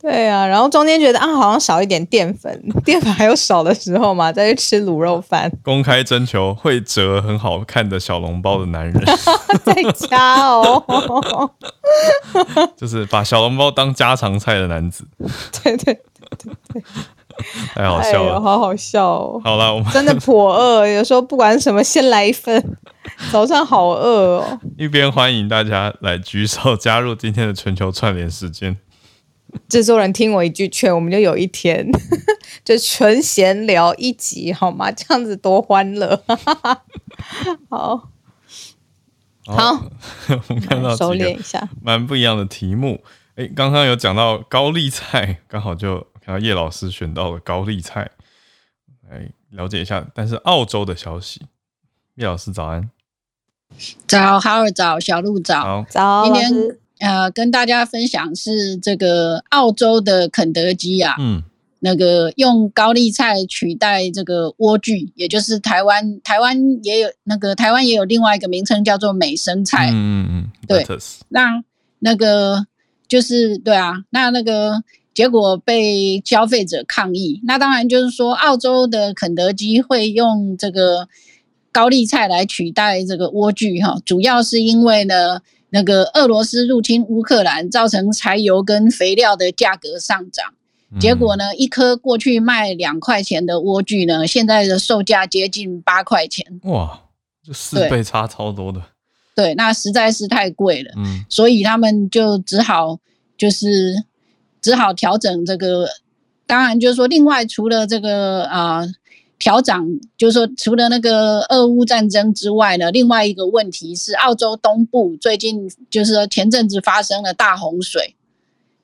[0.00, 5.50] 对啊，然后中间觉得啊，好像少一点淀粉，淀粉还有少的时候嘛，再去吃卤肉饭。
[5.62, 9.02] 公开征求会折很好看的小笼包的男人，
[9.64, 11.50] 在家哦，
[12.76, 15.04] 就是把小笼包当家常菜的男子。
[15.64, 16.02] 对对对
[16.38, 16.82] 对对，
[17.74, 19.40] 太好笑了，哎、好好笑哦。
[19.42, 22.62] 好了，我们真的颇饿，有时候不管什么，先来一份。
[23.32, 24.60] 早上好饿哦。
[24.76, 28.76] 一边欢迎大家来举手加入今天的全球串联时间。
[29.68, 31.86] 制作人听我一句劝，我们就有一天
[32.64, 34.92] 就纯闲聊一集好吗？
[34.92, 36.22] 这样子多欢乐。
[37.70, 38.10] 好，
[39.46, 39.90] 好，
[40.48, 43.02] 我们看到收敛一下，蛮不一样的题目。
[43.36, 48.10] 哎，刚刚有讲到高丽菜，刚好就看到叶老师选到了高丽菜，
[49.08, 50.06] 来了解一下。
[50.14, 51.46] 但是澳洲的消息，
[52.16, 52.90] 叶老师早安，
[54.06, 56.76] 早，好尔早，小鹿早，早，今天。
[57.00, 61.44] 呃，跟大家分享是这个澳洲的肯德基啊，嗯，
[61.78, 70.84] 那个用高丽菜取代这个莴苣，也就是台湾台湾也有那个台湾也有另外一个名称叫做美生菜，嗯嗯嗯，对，
[71.28, 71.62] 那
[72.00, 72.66] 那个
[73.06, 74.82] 就是对啊，那那个
[75.14, 81.06] 结果被消费者抗议，那当然就是说澳洲的肯德基会用这个
[81.78, 85.40] 高丽菜来取代这个莴苣哈，主要是因为呢。
[85.70, 90.54] 那个俄罗斯入侵乌克兰，造成柴油跟肥料的价格上涨，
[90.98, 96.58] 结果呢，一颗过去卖两块钱的莴苣呢，现在的售价接近八块钱。
[96.62, 96.98] 哇，
[97.44, 98.82] 这四倍差超多的。
[99.36, 100.90] 对，那实在是太贵了。
[100.96, 102.98] 嗯，所以他们就只好
[103.36, 104.02] 就是
[104.62, 105.86] 只好调整这个。
[106.46, 108.78] 当然，就是说，另外除了这个啊。
[108.78, 108.88] 呃
[109.38, 118.16] 调涨，就是说，除了那个俄乌战争之外呢，另外一个问题是，澳洲东部最近就是说前阵子发生了大洪水，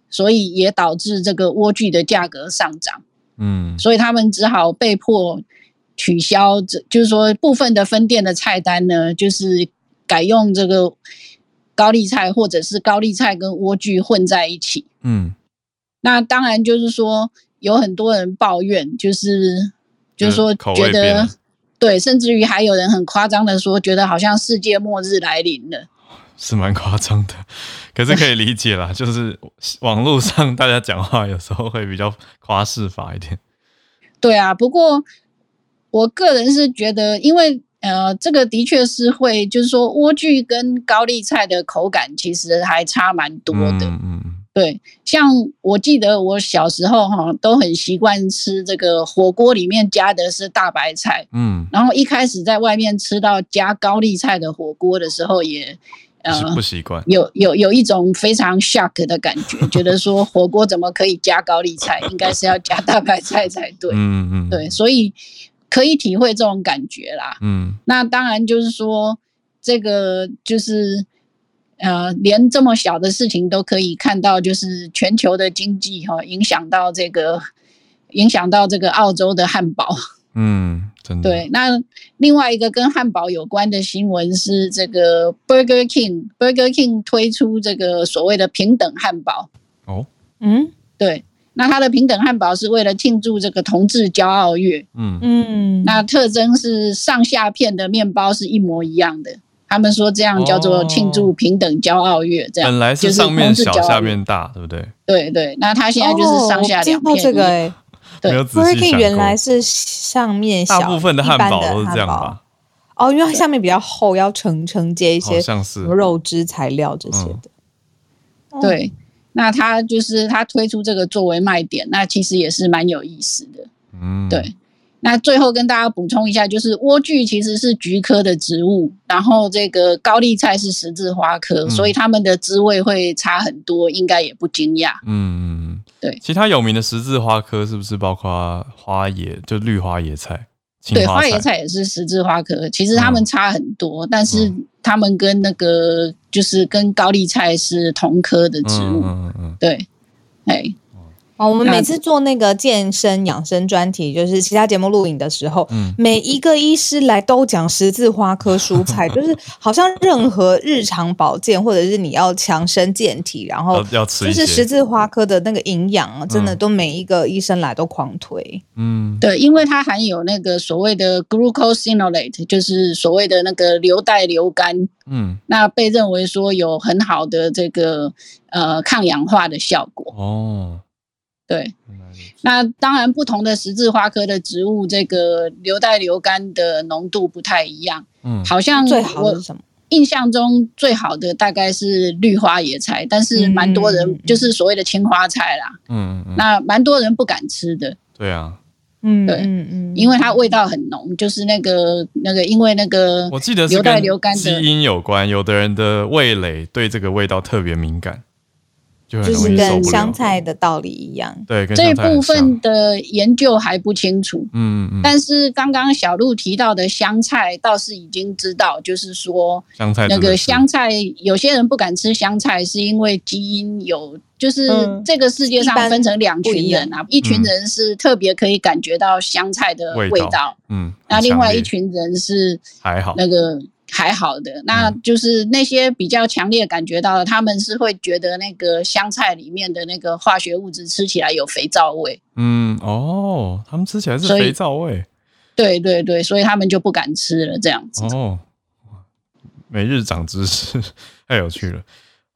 [0.09, 3.03] 所以也导致这个莴苣的价格上涨。
[3.37, 5.43] 嗯，所以他们只好被迫
[5.97, 9.69] 取消，这就是说部分的分店的菜单呢，就是
[10.07, 10.93] 改用这个
[11.75, 14.87] 高丽菜，或者是高丽菜跟莴苣混在一起。
[15.03, 15.35] 嗯，
[16.03, 19.72] 那当然就是说有很多人抱怨，就是。
[20.17, 21.29] 就是说，觉得
[21.79, 25.87] 对，甚至于还有人很夸张的说，觉得好像世界末日来临了，
[26.39, 27.35] 是蛮夸张的。
[27.95, 29.39] 可是可以理解啦， 就是
[29.81, 33.39] 网络上大家讲话有时候会比较夸饰法一点。
[34.21, 35.05] 对啊，不过
[35.91, 43.87] 我个人是觉得，因为呃，这个的确是会，就是说，莴苣跟高丽菜的口感其实还差蛮多的。
[43.87, 44.43] 嗯嗯。
[44.55, 45.28] 对，像
[45.62, 55.76] 我记得我小时候哈，都很习惯吃这个火锅里面加的是大白菜，嗯，然后一开始在外面吃到加高丽菜的火锅的时候也，
[56.22, 62.00] 呃不习惯，有有有一种非常 shock 的感觉，觉得说火锅怎么可以加高丽菜？
[62.12, 63.90] 应该是要加大白菜才对。
[63.92, 65.12] 嗯嗯，对，所以
[65.68, 67.36] 可以体会这种感觉啦。
[67.40, 69.18] 嗯，那当然就是说，
[69.61, 71.05] 这个就是
[71.85, 77.41] 呃，连这么小的事情都可以看到，就是全球的经济哈、哦，影响到这个
[78.11, 79.95] 影响到这个澳洲的汉堡。
[80.35, 80.91] 嗯。
[81.07, 81.68] 真的对，那
[82.16, 89.51] 另外一个跟汉堡有关的新闻是这个 Burger King，Burger King 推出这个所谓的平等汉堡。
[89.85, 90.07] 哦，
[90.41, 91.22] 嗯，对，
[91.53, 94.87] 那它的平等汉堡是为了庆祝这个同志骄傲月。
[94.97, 99.37] 嗯嗯，那特征是上下片的面包是一模一样的。
[99.75, 104.89] 他们说这样叫做庆祝平等骄傲月，这样本来是上面小下面大，对不对？
[105.05, 107.16] 对对，那它现在就是上下两片。
[107.22, 107.72] 这个哎。
[108.20, 112.43] 对，Burger King 原来是上面小，大部分的汉堡都是这样吧？
[112.95, 117.51] 哦，因为它下面比较厚，要承承接一些像是肉汁材料这些的。
[118.53, 118.93] 嗯、对，
[119.33, 123.64] 那它就是它推出这个作为卖点，那其实也是蛮有意思的。
[124.01, 124.55] 嗯，对。
[125.05, 134.92] 那最后跟大家补充一下，就是莴苣其实是菊科的植物，然后这个高丽菜是十字花科，嗯、所以它们的滋味会差很多，应该也不惊讶。
[135.05, 136.18] 嗯，对。
[136.22, 140.46] 其他有名的十字花科是不是包括花野，就绿花野菜？
[140.86, 144.50] 对，花野菜也是十字花科，其实它们差很多，嗯、但是
[144.82, 149.02] 它们跟那个就是跟高丽菜是同科的植物。
[149.05, 149.57] 嗯嗯嗯。
[149.61, 149.86] 对，
[150.46, 150.64] 哎。
[151.37, 168.62] 哦，我们每次做那个健身养生专题，就是其他节目录影的时候，嗯、每一个医师来都讲十字花科蔬菜， 就是好像任何日常保健或者是你要强身健体，然后要吃就是十字花科的那个营养啊，真的都每一个医生来都狂推。
[168.76, 178.12] 嗯，对，因为它含有那个所谓的 glucosinolate，就是所谓的那个硫代硫苷，嗯，那被认为说有很好的这个
[178.51, 180.14] 呃抗氧化的效果。
[180.16, 180.80] 哦。
[181.55, 181.74] 对，
[182.42, 188.05] 那当然，不同的十字花科的植物，这个硫代硫苷的浓度不太一样。
[188.22, 189.61] 嗯，好像最好的是什么？
[189.90, 195.66] 印象中最好的大概是绿花野菜，但是蛮多人就是所谓的青花菜啦。
[195.88, 197.96] 嗯嗯，那蛮多人不敢吃的。
[198.18, 198.55] 对啊，
[199.02, 204.02] 嗯，对，嗯嗯，因为它味道很浓，就是那个那个，因为那个我记得是跟
[204.34, 208.22] 基因有关，有的人的味蕾对这个味道特别敏感。
[209.23, 214.47] 就是跟香菜的道理一样，对，这一部分的研究还不清楚。
[214.53, 215.01] 嗯嗯。
[215.03, 224.69] 但是刚刚小鹿提到的香菜倒是已经知道，就是说香菜那个香菜，有些人不敢吃香菜，是因为基因有，就是
[225.05, 233.61] 这个世界上分成两群人啊，一群人是特别可以感觉到香菜的味道，嗯，那另外一群人是还好那个。
[233.97, 242.20] 还好的，那就是那些比较强烈感觉到的，他们是会觉得那个香菜里面的那个化学物质吃起来有肥皂味。
[242.34, 245.05] 嗯，哦，他们吃起来是肥皂味。
[245.55, 248.03] 对对对，所以他们就不敢吃了，这样子。
[248.07, 248.40] 哦，
[249.68, 250.82] 每日长知识，
[251.28, 251.80] 太有趣了。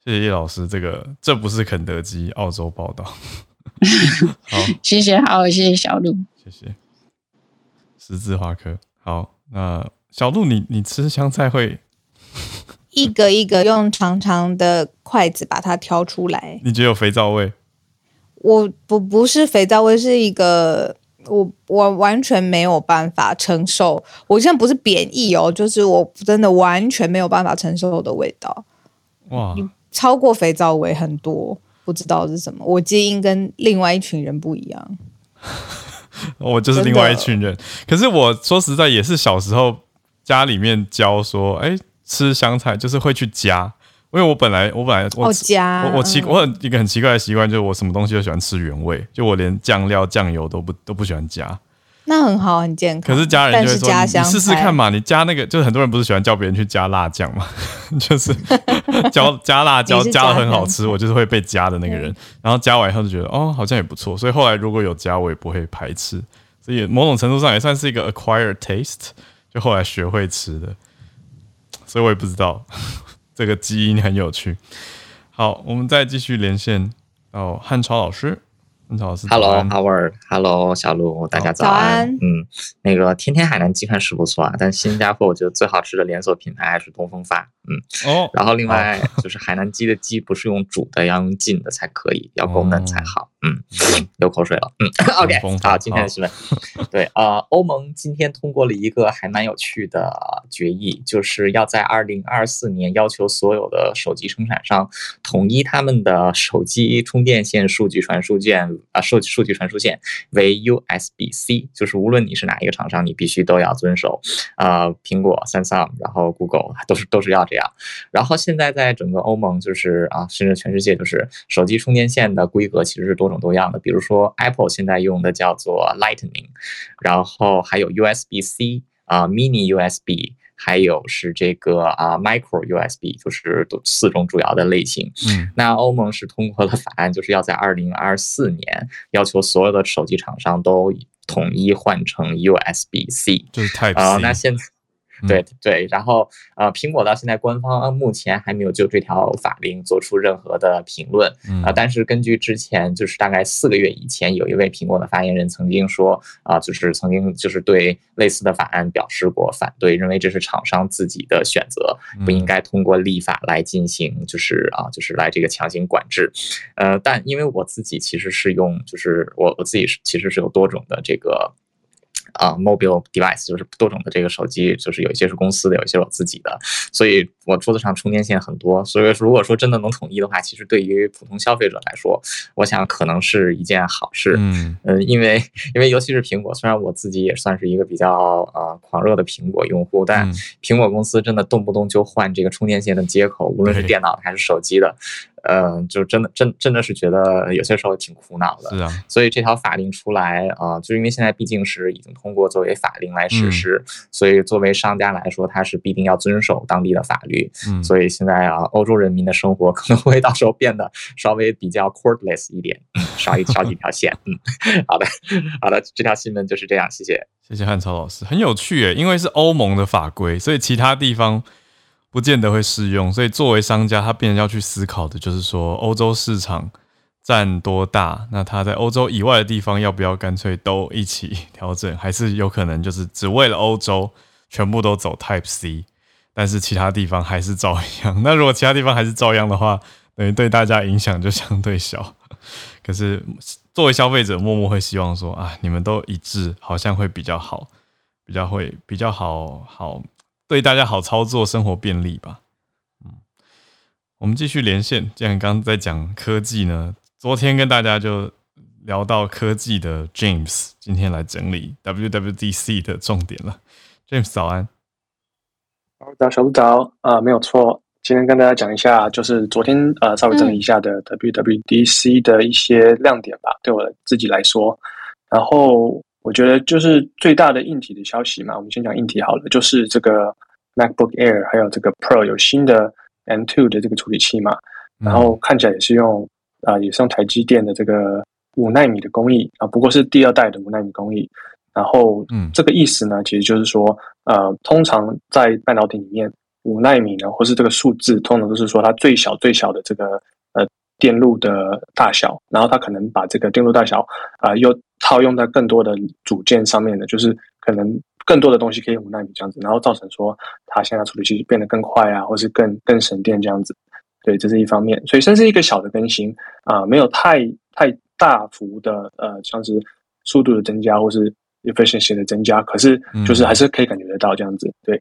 [0.04, 3.02] 谢谢叶老师，这个这不是肯德基澳洲报道。
[4.46, 6.72] 好，谢谢，好，谢谢小鹿，谢谢。
[7.98, 9.84] 十字花科，好，那。
[10.10, 11.78] 小鹿，你你吃香菜会
[12.90, 16.60] 一个一个用长长的筷子把它挑出来？
[16.64, 17.52] 你觉得有肥皂味？
[18.36, 20.96] 我不不是肥皂味，是一个
[21.26, 24.02] 我我完全没有办法承受。
[24.26, 28.64] 我现在不是贬义哦，就是我真的完全没有办法承受的味道。
[29.28, 29.54] 哇，
[29.92, 32.64] 超过肥皂味很多，不知道是什么。
[32.64, 34.98] 我基因跟另外一群人不一样。
[36.38, 37.56] 我就是另外一群人。
[37.86, 39.76] 可是我说实在，也是小时候。
[40.28, 43.72] 家里面教说，哎、欸，吃香菜就是会去加，
[44.10, 51.58] 因为我本来我本来我加我我奇我很一个很奇怪的习惯，就是我什么东西都喜欢吃原味，就我连酱料酱油都不都不喜欢加。
[52.04, 53.16] 那很好，很健康。
[53.16, 57.46] 可是家人就会说，你试试看嘛，你加那个，就是很多人不是喜欢叫别人去加辣酱嘛，
[57.98, 58.34] 就是
[59.10, 62.14] 加加辣椒加的很好吃，我就是会被加的那个人。
[62.42, 66.22] 然后加完以后就觉得，哦，好像也不错，所以后来如果有加，我也不会排斥。
[66.60, 69.12] 所以某种程度上也算是一个 acquired taste。
[69.50, 70.76] 就后来学会吃的，
[71.86, 72.64] 所以我也不知道
[73.34, 74.56] 这个基因很有趣。
[75.30, 76.90] 好，我们再继续连线
[77.30, 78.42] 到汉超老师。
[78.88, 81.78] 汉超老师，Hello，Howard，Hello，小鹿，大家早安。
[81.78, 82.08] 早安。
[82.14, 82.46] 嗯，
[82.80, 87.50] 那个天天海南鸡饭是不错啊，但新加坡我觉得最好吃的连锁品牌还是东风发。
[87.68, 87.76] 嗯，
[88.10, 88.30] 哦。
[88.32, 93.30] 然后另外就是海南鸡的鸡不是用煮的，要用浸的才可以，要够嫩才好。
[93.40, 93.62] 嗯，
[94.16, 94.72] 流口水了。
[94.80, 94.88] 嗯，
[95.22, 96.30] OK，好，今天的新闻，
[96.90, 100.12] 对啊，呃，欧盟今天通过了一个还蛮有趣的
[100.50, 104.90] 决议，就是要在二零二四年要求所有的手机生产商
[105.22, 114.20] 统一他们的手机充电线数据传输线啊，数数据传输线为 USB-C，就是无论你是哪一个厂商，你必须都要遵守。
[114.56, 117.72] 啊，苹果、三星，然后 Google 都是都是要这样。
[118.10, 123.78] 然后现在在整个欧盟，就是啊，甚至全世界，就是手机充电线的规格其实是多种多样的。
[123.78, 126.46] 比如说 Apple 现在用的叫做 Lightning，
[127.00, 135.12] 然后还有 USB-C 啊，Mini USB，还有是这个啊 Micro USB，就是四种主要的类型。
[135.28, 140.92] 嗯，那欧盟是通过了法案，就是要在二零二四年要求所有的手机厂商都
[141.26, 144.62] 统一换成 USB-C，就是 Type C 啊，那现在。
[145.26, 151.28] 对对，然后呃，苹果到现在官方目前还没有就这条法令做出任何的评论
[151.62, 166.30] 啊、呃，但是根据之前就是大概四个月以前，有一位苹果的发言人曾经说啊、呃，就是曾经就是对类似的法案表示过反对，认为这是厂商自己的选择，不应该通过立法来进行，就是啊，就是来这个强行管制。
[166.76, 171.54] 呃，但因为我自己其实是用，就是我我自己是其实是有多种的这个。
[172.38, 176.56] 啊、uh，mobile device 就是多种的这个手机，就是有一些是公司的，有一些是我自己的，
[176.92, 178.84] 所以我桌子上充电线很多。
[178.84, 182.20] 所以如果说真的能统一的话，其实对于普通消费者来说，
[182.54, 184.36] 我想可能是一件好事。
[184.38, 185.42] 嗯，呃，因为
[185.74, 190.32] 因为尤其是苹果，虽然我自己也算是一个比较呃狂热的苹果用户，但
[190.62, 194.94] 苹果公司真的动不动就换这个充电线的接口，无论是电脑还是手机的。
[195.48, 199.04] 呃，就真的真真的是觉得有些时候挺苦恼的，是啊。
[199.08, 207.50] 所以这条法令出来啊、呃，就因为现在毕竟是已经通过作为法令来实施，嗯、所以作为商家来说，他是必定要遵守当地的法律。
[207.66, 214.14] 嗯，所以现在啊，欧洲人民的生活 可能会到时候变得稍微比较 cordless 一点，嗯，少一少几条线。
[214.26, 214.34] 嗯，
[214.86, 215.06] 好的，
[215.62, 221.42] 好的，这条新闻就是这样，谢谢，谢谢汉超老师，很有趣诶，因为是欧盟的法规，所以其他地方。
[222.10, 226.70] 不见得会适用，所以作为商家，他必然要去思考的就是说，欧洲市场
[227.22, 228.26] 占多大？
[228.32, 231.94] 那他在欧洲以外的地方要不要干脆都一起调整？
[231.98, 234.10] 还是有可能就是只为了欧洲
[234.48, 235.84] 全部都走 Type C，
[236.32, 238.22] 但是其他地方还是照样？
[238.22, 239.78] 那如果其他地方还是照样的话，
[240.14, 242.14] 等于对大家影响就相对小。
[242.82, 243.22] 可是
[243.74, 247.68] 作为消费者，默默会希望说啊，你们都一致，好像会比较好，
[248.24, 250.02] 比较会比较好好。
[250.48, 252.40] 对大家好操作，生活便利吧。
[253.04, 253.12] 嗯，
[254.16, 255.10] 我们继续连线。
[255.14, 258.32] 既然刚刚在讲科技呢，昨天跟大家就
[258.86, 263.60] 聊到科技的 James，今天来整理 WWDC 的重点了。
[264.08, 264.66] James 早安，
[266.16, 267.82] 大家早早啊，没有错。
[268.02, 273.50] 今天跟大家讲一下，就是昨天呃稍微整理一下的 WWDC 的一些亮点吧。
[273.62, 274.80] 对我自己来说，
[275.28, 276.02] 然后。
[276.28, 280.26] 我觉得就是最大的硬体的消息嘛，我们先讲硬体好了，就是这个
[280.74, 282.92] MacBook Air 还有这个 Pro 有新的
[283.24, 284.54] M2 的这个处理器嘛，
[285.02, 286.28] 然后看起来也是用
[286.64, 288.22] 啊、呃，也是用台积电的这个
[288.56, 291.26] 五纳米的工艺啊，不过是第二代的五纳米工艺。
[291.72, 296.30] 然后，嗯，这个意思呢，其实就是说，呃，通常在半导体里面，
[296.64, 300.20] 五纳米呢，或是这个数字，通常都是说它最小最小的这个
[300.52, 300.68] 呃
[300.98, 304.00] 电路的大小，然后它可能把这个电路大小
[304.40, 304.78] 啊、呃、又。
[305.00, 305.94] 套用在更多的
[306.24, 310.36] 组件上面的，就是可能更多的东西可以用五纳米这样子，然后造成说
[310.66, 313.74] 它现在处理器变得更快啊，或是更更省电这样子。
[314.24, 315.00] 对，这是一方面。
[315.06, 316.34] 所以，甚至一个小的更新
[316.64, 317.40] 啊、呃，没有太
[317.72, 319.80] 太大幅的呃，像是
[320.24, 321.32] 速度的增加或是
[321.62, 324.70] efficiency 的增加，可是就是还是可以感觉得到这样子。
[324.82, 325.00] 对，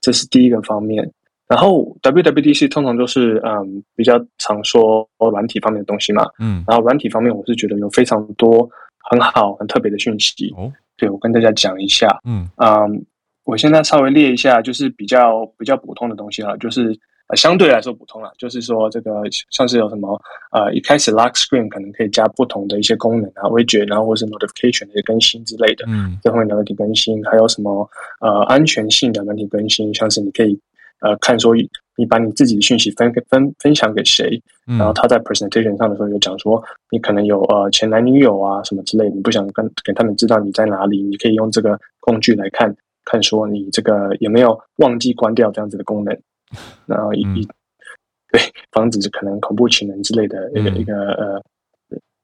[0.00, 1.08] 这是第一个方面。
[1.46, 8.68] 然后 WWDC 通常都是嗯比较常说软体方面的东西嘛，嗯，然后软体方面我是觉得有非常多。
[9.10, 10.52] 很好，很特别的讯息。
[10.56, 12.20] 哦，对，我跟大家讲一下。
[12.24, 13.04] 嗯嗯，
[13.44, 16.98] 我现在稍微列一下，就是比较比较普通的东西了，就是
[17.28, 18.32] 呃相对来说普通了。
[18.38, 25.84] 就是说这个像是有什么呃一开始 Lock Screen 可能可以加不同的一些功能啊，Widget，然后或是 Notification 的更新之类的。
[25.88, 27.88] 嗯，这方面的问题更新，还有什么
[28.20, 30.58] 呃安全性的问题更新，像是你可以。
[31.00, 31.54] 呃，看说
[31.96, 46.18] 你把你自己的讯息分分分享给谁，然后他在 presentation 上的时候有讲说，你可能有呃前男女友啊什么之类的，你不想跟给他们知道你在哪里，你可以用这个工具来看看说你这个有没有忘记关掉这样子的功能，
[46.86, 47.46] 然后以、嗯、
[48.32, 48.40] 对
[48.72, 51.42] 防止可能恐怖情人之类的一个、嗯、一个呃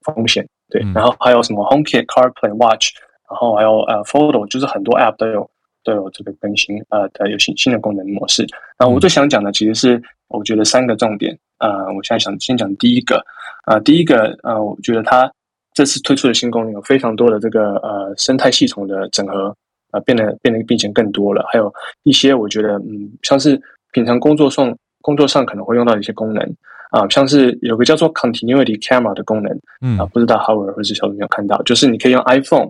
[0.03, 2.95] 风险，对，然后还有什么 HomeKit、CarPlay、Watch，
[3.29, 5.51] 然后还有呃 Photo，就是很多 app 都有。
[5.83, 8.47] 都有这个更新，呃，的有新新的功能模式。
[8.79, 11.35] 然后我最想讲的其实是，我觉得三个重点。
[11.61, 13.23] 呃，我现在想先讲第一个，
[13.67, 15.31] 呃，第一个，呃，我觉得它
[15.73, 19.55] 这次推出的新功能有非常多的这个呃生态系统的整合，
[19.93, 21.45] 呃，变得变得并且更多了。
[21.53, 23.61] 还有一些我觉得嗯，像是
[23.93, 26.43] 平常工作上工作上可能会用到的一些功能。
[26.91, 29.97] 啊、呃，像是有个叫做 Continuity Camera 的功能，嗯。
[29.97, 32.69] 啊、呃，不知道 Howard 或是小有没有看到，就是你可以用 iPhone，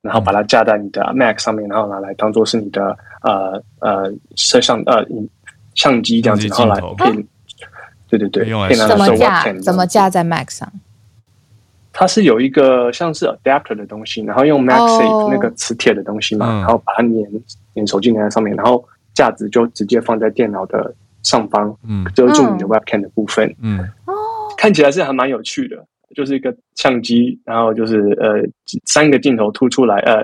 [0.00, 5.28] 然后把它架在你的 Mac 上面，然后拿来当做是你的呃呃摄像呃影
[5.74, 7.26] 相机这样子，然后来可以，
[8.08, 9.52] 对对对，可以拿来怎么架？
[9.60, 10.70] 怎么架在 Mac 上？
[11.92, 17.12] 它是有一个像是 adapter 的东西，然后用 Mac Safe 那个磁铁的东西嘛，然后把它粘
[17.74, 18.84] 粘手机粘在上面，然后
[19.14, 24.14] 架子就直接放在电脑的上方，嗯，遮住你的 webcam 的部分，嗯，哦，
[24.56, 25.84] 看起来是还蛮有趣的，
[26.14, 28.42] 就是一个相机，然后就是呃
[28.84, 30.22] 三个镜头凸出来，呃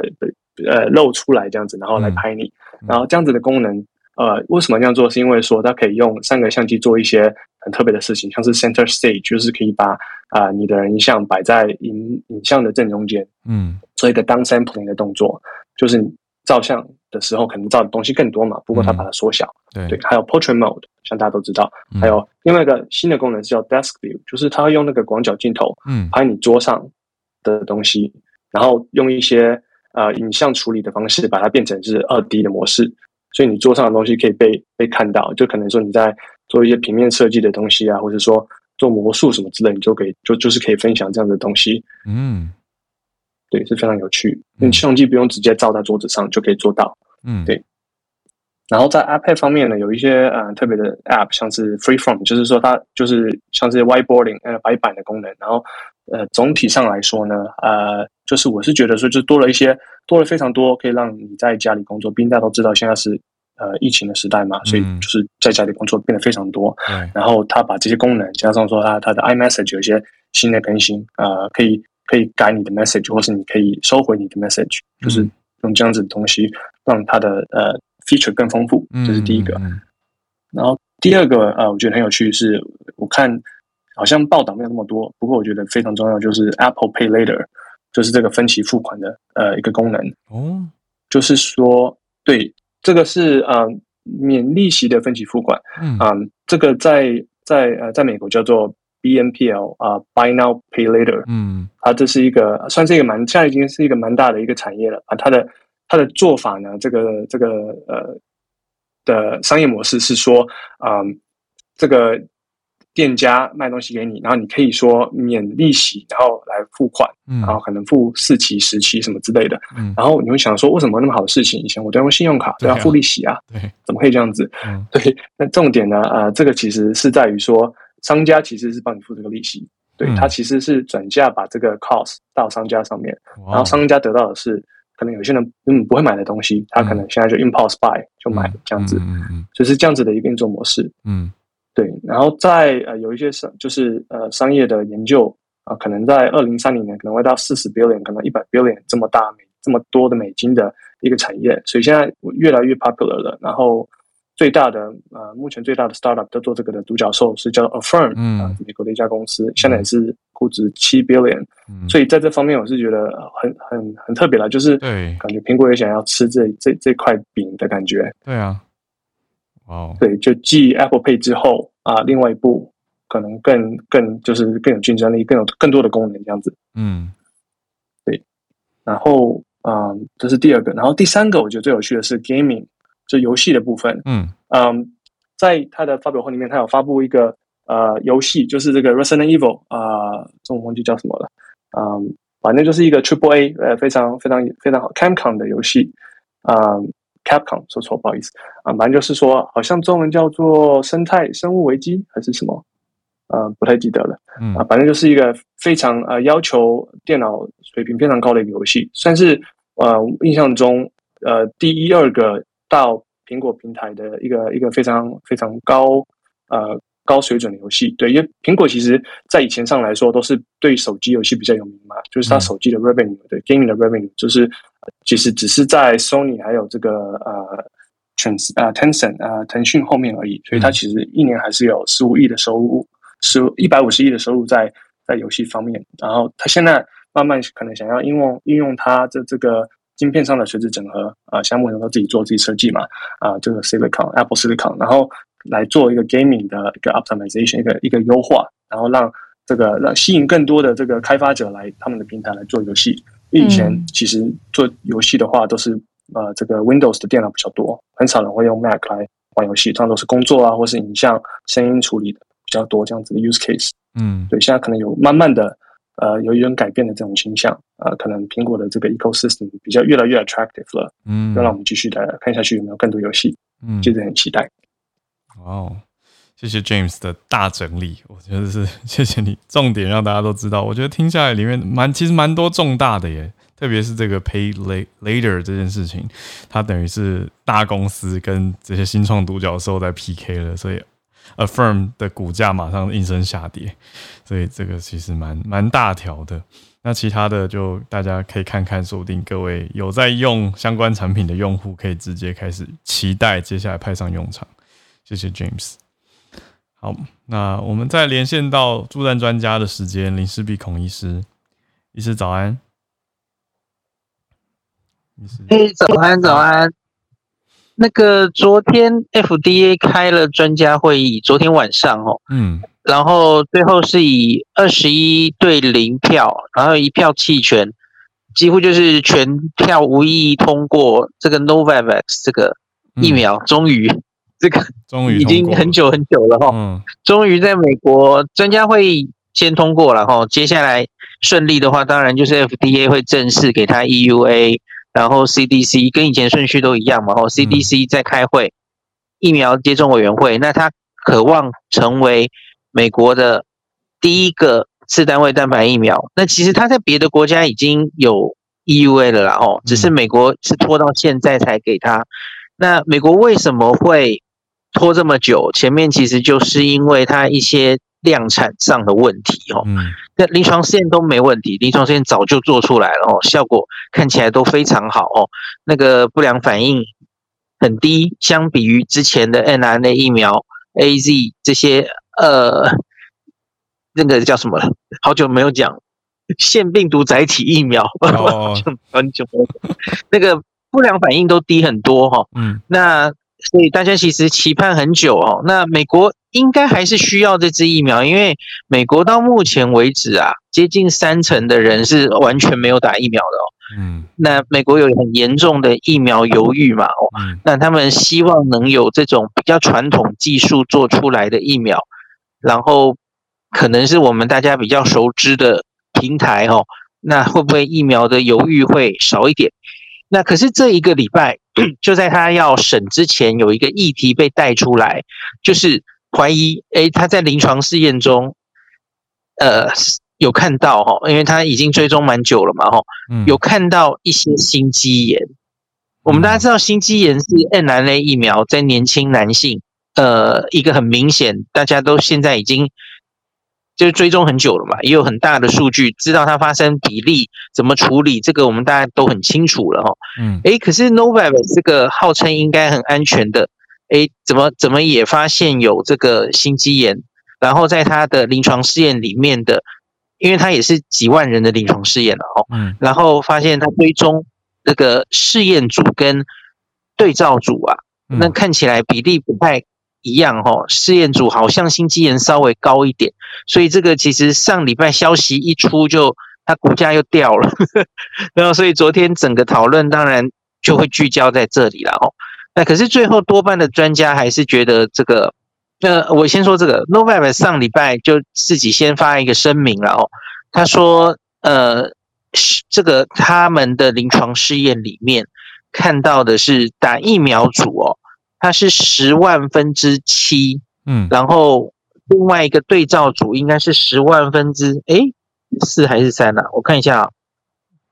[0.65, 2.53] 呃露出来这样子，然后来拍你，
[2.87, 3.85] 然后这样子的功能。
[4.17, 5.11] 呃，为什么这样做？
[5.11, 7.35] 是因为说它可以用三个相机做一些
[7.65, 9.93] 很特别的事情，像是 center stage，就是可以把
[10.29, 15.41] 啊、呃、你的人像摆在影影像的正中间，嗯，做一个 down sampling 的动作，
[15.77, 26.87] 就是你照相的时候可能照的东西更多嘛，不过它把它缩小，嗯、对，对，还有 portrait mode，像大家都知道，嗯、还有另外一个新的功能是叫 desk view，就是它会用那个广角镜头，嗯，拍你桌上
[27.43, 28.21] 的东西，嗯、
[28.53, 29.59] 然后用一些
[29.95, 32.93] 呃影像处理的方式把它变成是二 D 的模式。
[33.37, 36.15] 所以你桌上的东西可以被被看到，就可能说你在
[36.55, 38.47] 做一些平面设计的东西啊，或者说
[38.79, 41.83] 做魔术什么之类，你就可以就就是可以分享这样的东西。
[42.07, 42.49] 嗯，
[43.51, 44.41] 对，是非常有趣。
[44.61, 46.97] 你相机不用直接照在桌子上就可以做到。
[47.25, 47.61] 嗯，对。
[48.69, 55.35] 然后在 iPad 方面呢，有一些呃特别的 App，像是 Freeform，就是说它就是像是 Whiteboarding 呃白板的功能。
[55.41, 55.63] 然后
[56.13, 59.77] 呃总体上来说呢，呃就是我是觉得说就多了一些。
[60.07, 62.11] 多了非常多，可以让你在家里工作。
[62.11, 63.19] 毕竟大家都知道，现在是
[63.57, 66.75] 呃疫情的时代嘛，所以就是在家里工作变得非常多。
[66.91, 70.03] 嗯、然后他把这些功能加上说他他的 iMessage 有一些
[70.33, 75.29] 新的更新，呃，可以可以改你的 message，或是你可以收回你的 message，就是
[75.63, 76.51] 用这样子的东西
[76.85, 78.87] 让它的呃 feature 更丰富。
[79.07, 79.61] 这是第一个。
[80.53, 82.61] 然后第二个呃，我觉得很有趣是，
[82.97, 83.31] 我看
[83.97, 87.45] 好像报道没有那么多，不过我觉得非常重要，就是 Apple Pay Later。
[87.93, 90.67] 就是这个分期付款的呃一个功能哦，
[91.09, 92.53] 就是说，对，
[92.85, 93.67] 这个是呃
[94.05, 96.13] 免利息的分期付款，嗯，啊
[96.47, 98.73] 这个在在呃在美国叫做
[99.03, 105.49] BNPL 啊，呃，Buy Now Pay Later，嗯，它这是一个算是一个蛮现在已经是一个蛮大的一个产业了啊，它的
[105.89, 107.49] 它的做法呢，这个这个
[107.89, 108.17] 呃
[109.05, 110.47] 的商业模式是说，
[110.87, 111.19] 嗯，
[111.77, 112.23] 这个。
[112.95, 119.61] 店家卖东西给你，然后你可以说免利息，然后来付款，嗯、然后可能付四期、十期什么之类的。
[119.77, 121.61] 嗯、然后你会想说，为什么那么好的事情？
[121.61, 124.49] 以前我都用信用卡，都要付利息啊，对，怎么可以这样子？
[124.65, 126.01] 嗯、对，那重点呢？
[126.03, 129.67] 呃，这个其实是在于说，商家其实是帮你付这个利息，
[129.97, 134.65] 对，他其实是转嫁把这个 cost 到商家上面，嗯、然后商家得到的是
[134.97, 141.33] 可能有些人嗯不会买的东西，他可能现在就 impulse buy 就买这样子，嗯嗯嗯、就是这样子的一个运作模式，嗯。
[141.75, 145.27] 对，然后在呃有一些商就是呃商业的研究
[145.65, 153.37] 啊、呃，可能在二零三零年可能会到四十 billion，可能一百 billion 这么大美这么多的美金的一个产业，所以现在越来越 popular 了。
[153.41, 153.89] 然后
[154.37, 163.11] 最大的呃目前最大的 startup 都做这个的独角兽是叫 Affirm，嗯、呃，美国的一家公司，现在也是估值七 billion，嗯、所以在这方面我是觉得
[163.41, 168.13] 很很很特别了，就是感觉苹果也想要吃这这这块饼的感觉。
[168.25, 168.61] 对啊。
[169.67, 172.73] 哦.对，就继 Apple Pay 之后啊，另外一步
[173.09, 176.55] 可能更更就是更有竞争力，更有更多的功能这样子。
[176.75, 177.11] 嗯，
[178.05, 178.23] 对。
[178.85, 180.73] 然后啊、嗯，这是第二个。
[180.73, 182.67] 然后第三个，我觉得最有趣的是 Gaming，
[183.07, 184.03] 就游戏的部分。
[184.05, 184.93] 嗯嗯，
[185.37, 187.37] 在他的发表会里面，他有发布一个
[187.67, 191.31] 呃游戏，就是这个 Resident Evil 啊、呃，中文忘记叫什么了。
[191.79, 195.93] 嗯，反正就是一个 Triple A 呃非常非常非常好 Camcom 的游戏。
[196.43, 196.93] 嗯。
[197.25, 198.31] Capcom 说错，不好意思
[198.65, 202.63] 啊，反正就是说，好像中文叫做生态生物危机还是什么，
[203.29, 204.19] 呃，不太记得了。
[204.41, 209.41] 嗯啊，反正就是一个非常呃要求电脑水平非常高的一个游戏，算是
[209.77, 210.91] 呃印象中
[211.23, 216.07] 呃第一二个到苹果平台的一个一个非常非常高
[216.49, 217.89] 呃高水准的游戏。
[217.93, 224.51] 对，因为苹果其实在以前上来说都是对手机游戏比较有名嘛，就是它手机的 revenue、嗯、对 gaming 的 revenue 就是。
[225.05, 226.91] 其实只是在 Sony 还有这个
[227.25, 227.65] 呃
[228.17, 232.87] Trans 啊 Tencent 啊腾讯后面而已，所以它其实一年还是有十五亿的收入，
[233.21, 234.73] 十一百五十亿的收入在
[235.07, 235.85] 在游戏方面。
[235.99, 242.83] 然后它现在慢慢可能想要应用应用它的这个晶片上的垂直整合啊项目，能够自己做自己设计嘛
[243.21, 245.09] 啊这个 Silicon Apple Silicon，然后
[245.51, 249.13] 来做一个 gaming 的一个 optimization 一个一个优化，然后让
[249.47, 253.05] 这个让吸引更多的这个开发者来他们的平台来做游戏。
[253.35, 255.73] 因为以前其实做游戏的话都是
[256.15, 263.71] 呃这个 Windows 的电脑比较多，很少人会用 Mac 来玩游戏，通常都是工作啊或是影像、声音处理的比较多这样子的 use case。
[263.99, 265.59] 嗯，对，现在可能有慢慢的
[265.97, 270.93] 呃有一点改变的这种倾向，呃，可能苹果的这个 ecosystem 比较越来越 attractive 了。
[271.05, 273.37] 嗯，要让我们继续的看下去有没有更多游戏。
[273.67, 274.49] 嗯，接着很期待。
[275.45, 275.77] 哦。
[276.45, 280.63] 谢谢 James 的大整理，我觉得是 谢谢你，重点让大家都知道。
[280.63, 284.53] 我觉得听下来里面蛮其实蛮多重大的耶，特别是这个 Pay
[285.01, 286.07] Later 这件事情，
[286.51, 290.83] 它等于是大公司跟这些新创独角兽在 PK 了，所以
[291.39, 293.75] Affirm 的股价马上应声下跌，
[294.27, 296.43] 所以这个其实蛮蛮大条的。
[296.83, 304.47] 那其他的就大家可以看看，说不定各位有在用相关产品的用户可以直接开始期待接下来派上用场。
[305.05, 305.77] 谢谢 James。
[306.85, 311.25] 好，那我们再连线到助战专家的时间，林世璧孔医师，
[311.93, 312.59] 医师早安。
[315.49, 316.71] 嘿，早安早安。
[317.77, 327.73] 那个昨天 FDA 开了专家会议，昨天晚上哦，嗯，然后最后是以二十一对零票，然后一票弃权，
[328.35, 332.55] 几乎就是全票无异议通过这个 Novavax 这个
[332.97, 333.91] 疫苗，嗯、终于。
[334.45, 340.87] 这个终于已经很久很久了哈，嗯，终于在美国专家会议先通过了哈，接下来
[341.23, 344.61] 顺利的话，当然就是 FDA 会正式给他 EUA，
[344.93, 348.53] 然后 CDC 跟以前顺序都一样嘛，哦，CDC 在开会，
[349.19, 350.71] 疫苗接种委员会，那他
[351.07, 352.31] 渴望成为
[352.71, 353.47] 美国的
[354.03, 358.37] 第一个次单位蛋白疫苗，那其实他在别的国家已经有
[358.67, 362.05] EUA 了啦，哦，只是美国是拖到现在才给他，
[362.57, 364.21] 那美国为什么会？
[364.75, 369.63] 拖这么久，前面其实就是因为它一些量产上的问题哦。
[369.65, 369.79] 嗯。
[370.17, 375.31] 那临床试验都没问题，临床试验早就做出来了哦，效果看起来都非常好哦。
[375.65, 376.85] 那个不良反应
[377.59, 380.45] 很低，相比于之前的 n r n a 疫苗、
[380.75, 381.89] AZ 这些
[382.21, 382.77] 呃，
[383.95, 384.61] 那个叫什么？
[385.03, 385.81] 好久没有讲
[386.37, 388.55] 腺病毒载体疫苗，哦、
[388.93, 389.47] 很久没有。
[390.11, 392.27] 那个不良反应都低很多哈。
[392.35, 392.61] 嗯。
[392.67, 393.13] 那。
[393.51, 398.37] 所以大家其实期盼很久哦，那美国应该还是需要这支疫苗，因为
[398.67, 403.45] 美国到目前为止啊，接近三成的人是完全没有打疫苗的哦。
[403.79, 406.87] 嗯，那美国有很严重的疫苗犹豫嘛？
[406.87, 407.09] 哦，
[407.45, 411.79] 那他们希望能有这种比较传统技术做出来的疫苗，
[412.41, 412.97] 然后
[413.51, 416.67] 可能是我们大家比较熟知的平台哦，
[417.01, 419.53] 那会不会疫苗的犹豫会少一点？
[420.09, 421.39] 那可是这一个礼拜，
[421.81, 425.03] 就在他要审之前，有一个议题被带出来，
[425.43, 428.35] 就是怀疑，诶，他在临床试验中，
[429.41, 429.69] 呃，
[430.19, 432.79] 有看到哈，因为他已经追踪蛮久了嘛，哈，
[433.27, 435.21] 有看到一些心肌炎。
[436.03, 439.61] 我们大家知道，心肌炎是 mRNA 疫苗在年轻男性，
[439.95, 442.71] 呃，一个很明显，大家都现在已经。
[443.77, 449.93] 就是追踪很久了嘛，也有很大的数据，知道它发生比例怎么处理，这个我们大家都很清楚了哈。
[450.21, 453.49] 嗯，诶，可是 Novavax 这个号称应该很安全的，
[453.89, 457.03] 诶，怎么怎么也发现有这个心肌炎？
[457.41, 459.65] 然后在它的临床试验里面的，
[460.19, 462.47] 因为它也是几万人的临床试验了哦。
[462.55, 464.25] 嗯，然后发现它追踪
[464.63, 466.25] 这个试验组跟
[466.97, 469.65] 对照组啊，那看起来比例不太。
[470.07, 473.15] 一样哈，试验组好像心肌炎稍微高一点，
[473.47, 476.15] 所以这个其实上礼拜消息一出就
[476.47, 477.51] 它股价又掉了，
[478.35, 480.31] 然后所以昨天整个讨论当然
[480.63, 482.15] 就会聚焦在这里了哦。
[482.55, 485.35] 那可是最后多半的专家还是觉得这个，
[485.81, 490.09] 呃，我先说这个，Novavax 上礼拜就自己先发一个声明了哦，
[490.53, 491.91] 他说呃，
[492.71, 495.27] 这个他们的临床试验里面
[495.73, 497.99] 看到的是打疫苗组哦。
[498.41, 501.73] 它是十万分之七，嗯，然后
[502.07, 504.99] 另外一个对照组应该是十万分之哎
[505.65, 506.49] 四还是三啊？
[506.53, 507.11] 我看一下啊，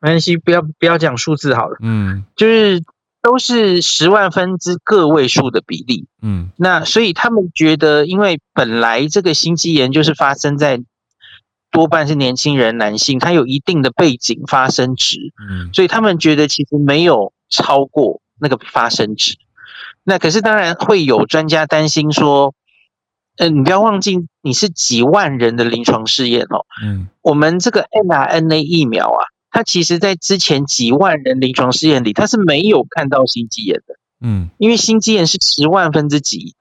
[0.01, 2.83] 没关系，不要不要讲数字好了，嗯，就是
[3.23, 10.83] 都是十万分之个位数的比例，嗯，那所以他们觉得，因为本来这个心肌炎就是发生在
[11.71, 19.37] 多半是年轻人男性，他有一定的背景发生值，嗯，所以他们觉得其实没有超过那个发生值。
[20.03, 22.55] 那可是当然会有专家担心说，嗯、
[23.39, 26.67] 呃，你不要忘记你是几万人的临床试验哦。
[26.85, 33.95] 嗯，我们这个 mRNA 疫苗啊，它其实在之前几万人临床试验里，它是没有看到心肌炎的。
[34.21, 36.55] 嗯，因为心肌炎是十万分之几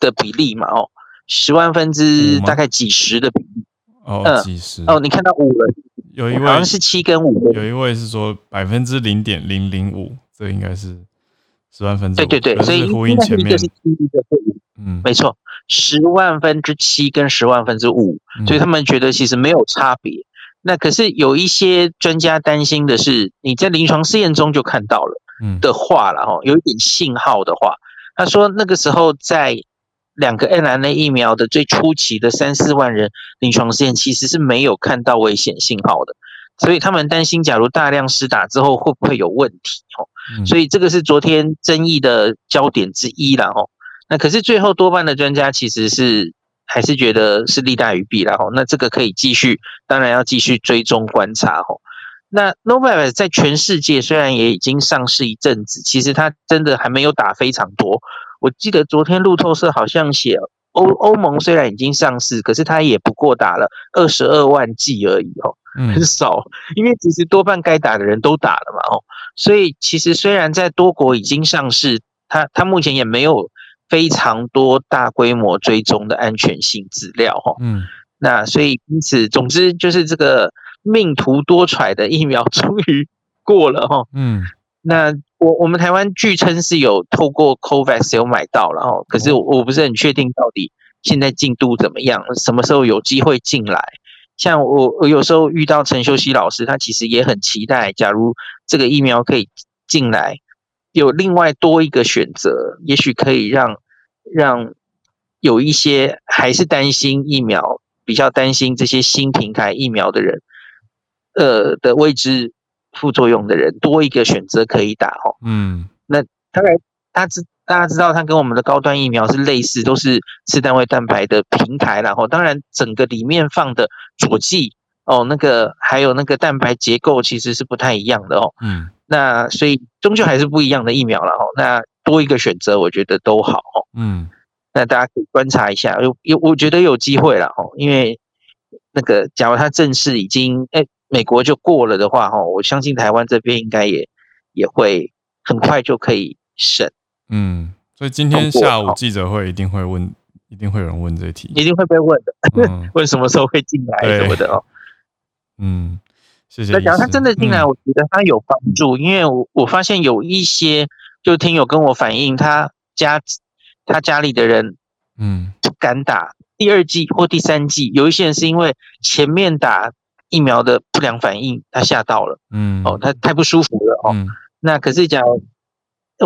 [0.00, 0.90] 的比例嘛，哦，
[1.26, 3.64] 十万分之大概几十的比例。
[4.04, 5.74] 哦，几十哦，你看到五人，
[6.12, 10.96] 有一位好像是七跟五，有一位是说百分之零点零零五，这应该是
[11.72, 13.58] 十万分之五，对对对，所以呼应前面
[14.78, 15.36] 嗯，没错，
[15.68, 20.24] 十万分之七跟十万分之五，所以他们觉得其实没有差别。
[20.62, 25.14] 那可是有一些专家担心的是，你在临床试验中就看到了
[25.60, 27.76] 的话了哈，有一点信号的话，
[28.16, 29.56] 他说那个时候在
[30.14, 36.16] 两个 mRNA 疫苗的最初期的三四万人临床试验，其实是没有看到危险信号的，
[36.58, 40.08] 所以他们担心，假如大量施打之后会不会有问题哦？
[40.46, 43.68] 所以这个是昨天争议的焦点之一了哦。
[44.08, 46.32] 那可是最后多半的专家其实是。
[46.68, 51.80] 还是觉得是利大于弊啦吼，那这个可以继续，当然要继续追踪观察吼。
[52.28, 58.00] 那 Novavax 在全世界虽然也已经上市一阵子，其实它真的还没有打非常多。
[58.40, 60.38] 我记得昨天路透社好像写
[60.72, 65.54] 欧欧盟虽然已经上市，可是它也不过打了二十二万剂而已哦，
[65.94, 66.42] 很少。
[66.74, 69.04] 因为其实多半该打的人都打了嘛哦，
[69.36, 73.48] 所以其实虽然在多国已经上市，它它目前也没有。
[73.88, 77.82] 非常多大规模追踪的安全性资料，哈，嗯，
[78.18, 83.08] 那所以因此，总之就是这个命途多舛的疫苗 终于
[83.42, 84.42] 过了，哈，嗯，
[84.82, 90.72] 那我我们台湾据称是有透过 COVAX 有买到了，哈，可是我我不是很确定到底
[91.02, 93.84] 现在进度怎么样，什么时候有机会进来？
[94.36, 98.34] 像我我有时候遇到陈秀熙老师，他其实也很期待，假如
[98.66, 99.48] 这个疫苗可以
[99.86, 100.38] 进来。
[101.00, 103.76] 有另外多一个选择，也许可以让
[104.32, 104.72] 让
[105.40, 110.40] 有一些还是担心疫苗、比较担心这些新平台疫苗的人，
[111.34, 112.54] 呃的未知
[112.92, 115.36] 副作用的人，多一个选择可以打哦。
[115.44, 116.76] 嗯，那当然，
[117.12, 124.72] 大家知大家知道，它跟我们的高端疫苗是类似，都是次单位蛋白的平台，然后当然整个里面放的佐剂
[125.04, 128.54] 哦，那个还有那个蛋白结构其实是不太一样的哦。
[128.62, 128.88] 嗯。
[129.06, 131.44] 那所以终究还是不一样的疫苗了哈。
[131.56, 133.62] 那多一个选择，我觉得都好。
[133.96, 134.28] 嗯，
[134.74, 137.64] 那大家可以观察一下，有有，我觉得有机会了哈。
[137.76, 138.18] 因为
[138.92, 144.08] 那个，假如它正式已经哎，美国就过了的话哈，我相信台湾这边应该也
[144.52, 145.12] 也会
[145.44, 146.92] 很快就可以审。
[147.28, 150.12] 嗯，所以今天下午记者会一定会问，
[150.48, 152.34] 一定会有人问这题，一定会被问的，
[152.68, 154.64] 嗯、 问什么时候会进来什么的哦。
[155.58, 156.00] 嗯。
[156.48, 156.72] 谢谢。
[156.72, 160.86] 那假如他真的进来，我觉得他有帮助，嗯、因为我我发现有一些
[161.22, 163.20] 就听友跟我反映，他家
[163.84, 164.76] 他家里的人，
[165.18, 169.92] 嗯，不敢打第二剂或第三剂，有一些人是因为前面打
[170.28, 174.12] 疫苗的不良反应，他吓到了，嗯，哦，他太不舒服了哦。
[174.14, 174.28] 嗯、
[174.60, 175.42] 那可是假如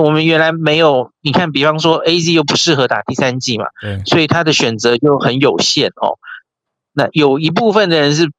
[0.00, 6.18] 我们原来没有，你看，比方说 AZ 又不适合打第三剂嘛，对，所以他的选择就很有限哦。
[6.92, 8.30] 那有一部分的人是。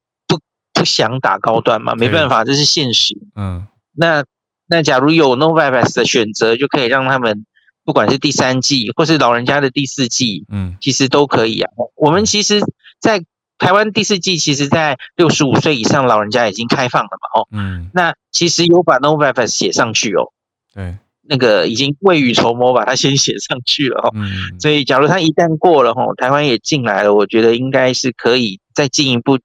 [0.81, 1.93] 不想打高端嘛？
[1.93, 3.15] 没办法，这是现实。
[3.35, 4.23] 嗯，那
[4.67, 7.45] 那假如有 Novavax 的选择，就可以让他们
[7.85, 11.69] 不管是第三季或是老人家的第四季，嗯，其实都可以啊。
[11.95, 12.61] 我们其实，
[12.99, 13.23] 在
[13.59, 17.41] 台湾第四季，其实在六十五岁以上老人家已经开放了嘛。
[17.41, 20.31] 哦，嗯，那其实有把 Novavax 写上去哦。
[20.73, 24.11] 对，那个已经未雨绸缪，把它先写上去了哦。
[24.15, 29.37] 嗯，所以假如他一旦过了，吼，台湾也进来了，我觉得应该是可以再进一步。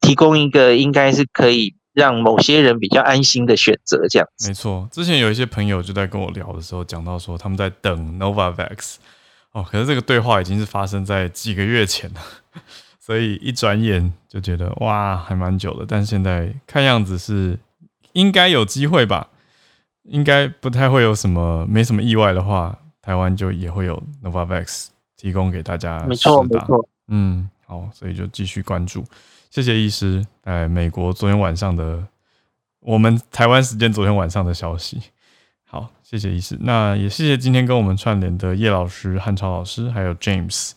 [0.00, 4.48] 提供一个应该是可以让某些人比较安心的选择，这样子。
[4.48, 8.96] 没错，之前有一些朋友就在跟我聊的时候讲到说，他们在等 Novavax
[9.52, 12.20] 哦，可是这个对话已经是发生在几个月前了，
[13.00, 15.84] 所以一转眼就觉得哇，还蛮久的。
[15.86, 17.58] 但现在看样子是
[18.12, 19.28] 应该有机会吧，
[20.04, 24.86] 应该不太会有什么，没什么意外的话，台湾就也会有 Novavax
[25.16, 26.04] 提供给大家。
[26.06, 26.88] 没错，没错。
[27.08, 29.04] 嗯，好，所以就继续关注。
[29.50, 32.06] 谢谢医师，哎美国昨天晚上的，
[32.78, 35.00] 我们台湾时间昨天晚上的消息。
[35.64, 40.70] 好，谢谢医师，那也谢谢今天跟我们串联的叶老师、汉超老师，还有 James。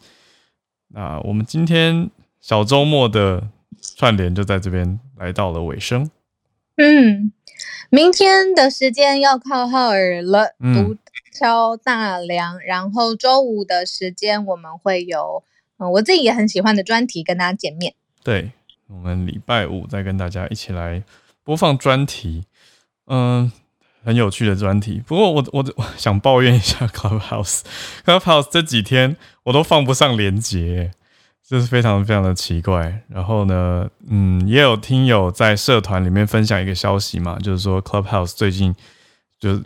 [0.87, 2.09] 那我们今天
[2.41, 3.47] 小周末的
[3.95, 6.09] 串联就在这边来到了尾声。
[6.77, 7.31] 嗯，
[7.91, 10.97] 明天的时间要靠浩尔了，独
[11.31, 12.57] 挑大梁。
[12.57, 15.43] 嗯、然后周五的时间我们会有，
[15.77, 17.93] 嗯，我自己也很喜欢的专题跟大家见面。
[18.23, 18.51] 对。
[18.93, 21.03] 我们礼拜五再跟大家一起来
[21.43, 22.45] 播放专题，
[23.07, 23.51] 嗯，
[24.03, 25.01] 很有趣的专题。
[25.05, 30.91] 不过我我我想抱怨一下 Clubhouse，Clubhouse 这几天我都放不上连接，
[31.45, 33.01] 这是非常非常的奇怪。
[33.09, 38.75] 然后呢，嗯，也有听友在社团里面分享一个消息嘛，就是说 Clubhouse 最近
[39.39, 39.61] 就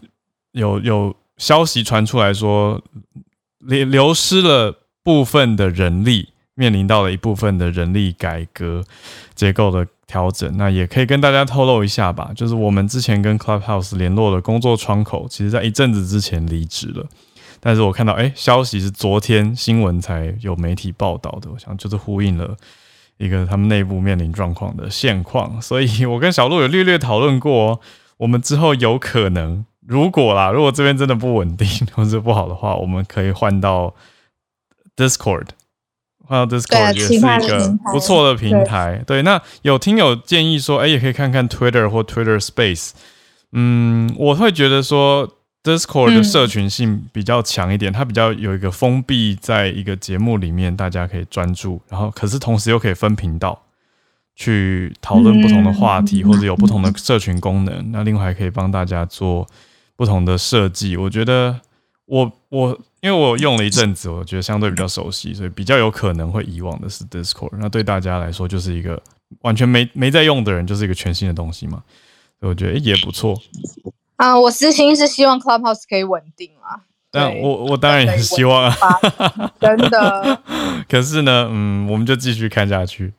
[0.53, 2.81] 有有消息传出来说
[3.59, 6.29] 流流失了部分的人力。
[6.57, 8.83] 面临到了一部分的人力改革、
[9.35, 10.57] 结构的调整。
[10.57, 17.05] 那也可以跟大家透露一下吧，就是我们之前跟 Clubhouse 联络的工作窗口，其实在一阵子之前离职了。
[17.59, 22.55] 但是我看到，哎、消息是昨天新闻才有媒体报道的，我想就是呼应了
[23.17, 25.61] 一个他们内部面临状况的现况。
[25.61, 27.79] 所以我跟小鹿有略略讨论过，
[28.17, 33.93] 我们之后有可能，如果啦，如果这边真的不稳定或者不好的话，我们可以换到
[34.95, 35.47] Discord，
[36.27, 39.01] 换到 Discord 也是一个不错的平台。
[39.07, 42.91] 对，那有听友建议说，哎、欸，也可以看看 Twitter 或 Twitter Space。
[43.53, 45.33] 嗯，我会觉得说。
[45.63, 53.63] Discord 的社群性比较强一点，嗯，它比较有一个封闭，在一个节目里面，大家可以专注，然后可是同时又可以分频道
[54.33, 57.91] 去讨论不同的话题，或者有不同的社群功能。
[57.91, 59.45] 那另外还可以帮大家做
[59.97, 60.95] 不同的设计。
[60.95, 61.59] 我觉得
[62.07, 67.51] 我我因为我用了一阵子，我觉得相对比较熟悉，所以比较有可能会遗忘的是 Discord。
[67.59, 69.01] 那对大家来说，就是一个
[69.41, 71.83] 完全没没在用的人，就是一个全新的东西嘛。
[72.39, 73.39] 所以我觉得也不错。
[74.15, 76.81] 啊，我私心是希望 Clubhouse 可以稳定啊。
[77.11, 78.99] 但我我当然也希望啊，
[79.59, 80.41] 真的。
[80.89, 83.13] 可是呢，嗯，我们就继续看下去。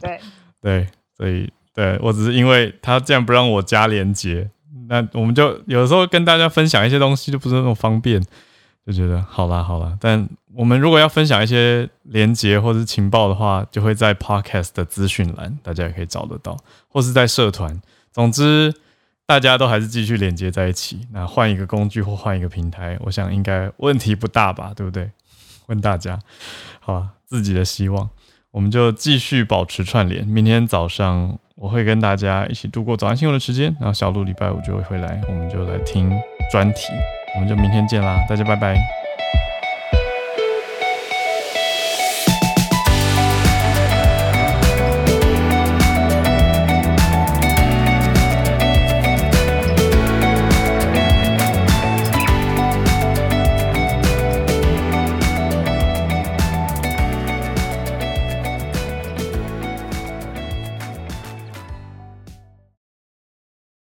[0.00, 0.20] 对
[0.60, 4.50] 对，所以对我只是因为他这样不让我加连结，
[4.88, 8.22] 那我们就有时候跟大家分享一些东西就不是那么方便，
[8.86, 9.96] 就觉得好啦好啦。
[10.00, 16.56] 但我们如果要分享一些连接或者是情报的话，就会在 Podcast 的资讯栏，大家也可以找得到，
[16.88, 17.80] 或是在社团。
[18.12, 18.74] 总之。
[19.28, 25.10] 大家都还是继续连接在一起，那换一个工具或换一个平台，我想应该问题不大吧，对不对？
[25.66, 26.16] 问大家，
[26.78, 28.08] 好吧，自己的希望，
[28.56, 30.26] 我们就继续保持串联。
[30.26, 36.10] 明天早上我会跟大家一起度过早安新闻的时间，然后小鹿礼拜五就会回来，我们就来听
[36.50, 36.86] 专题，
[37.34, 38.74] 我们就明天见啦，大家拜拜。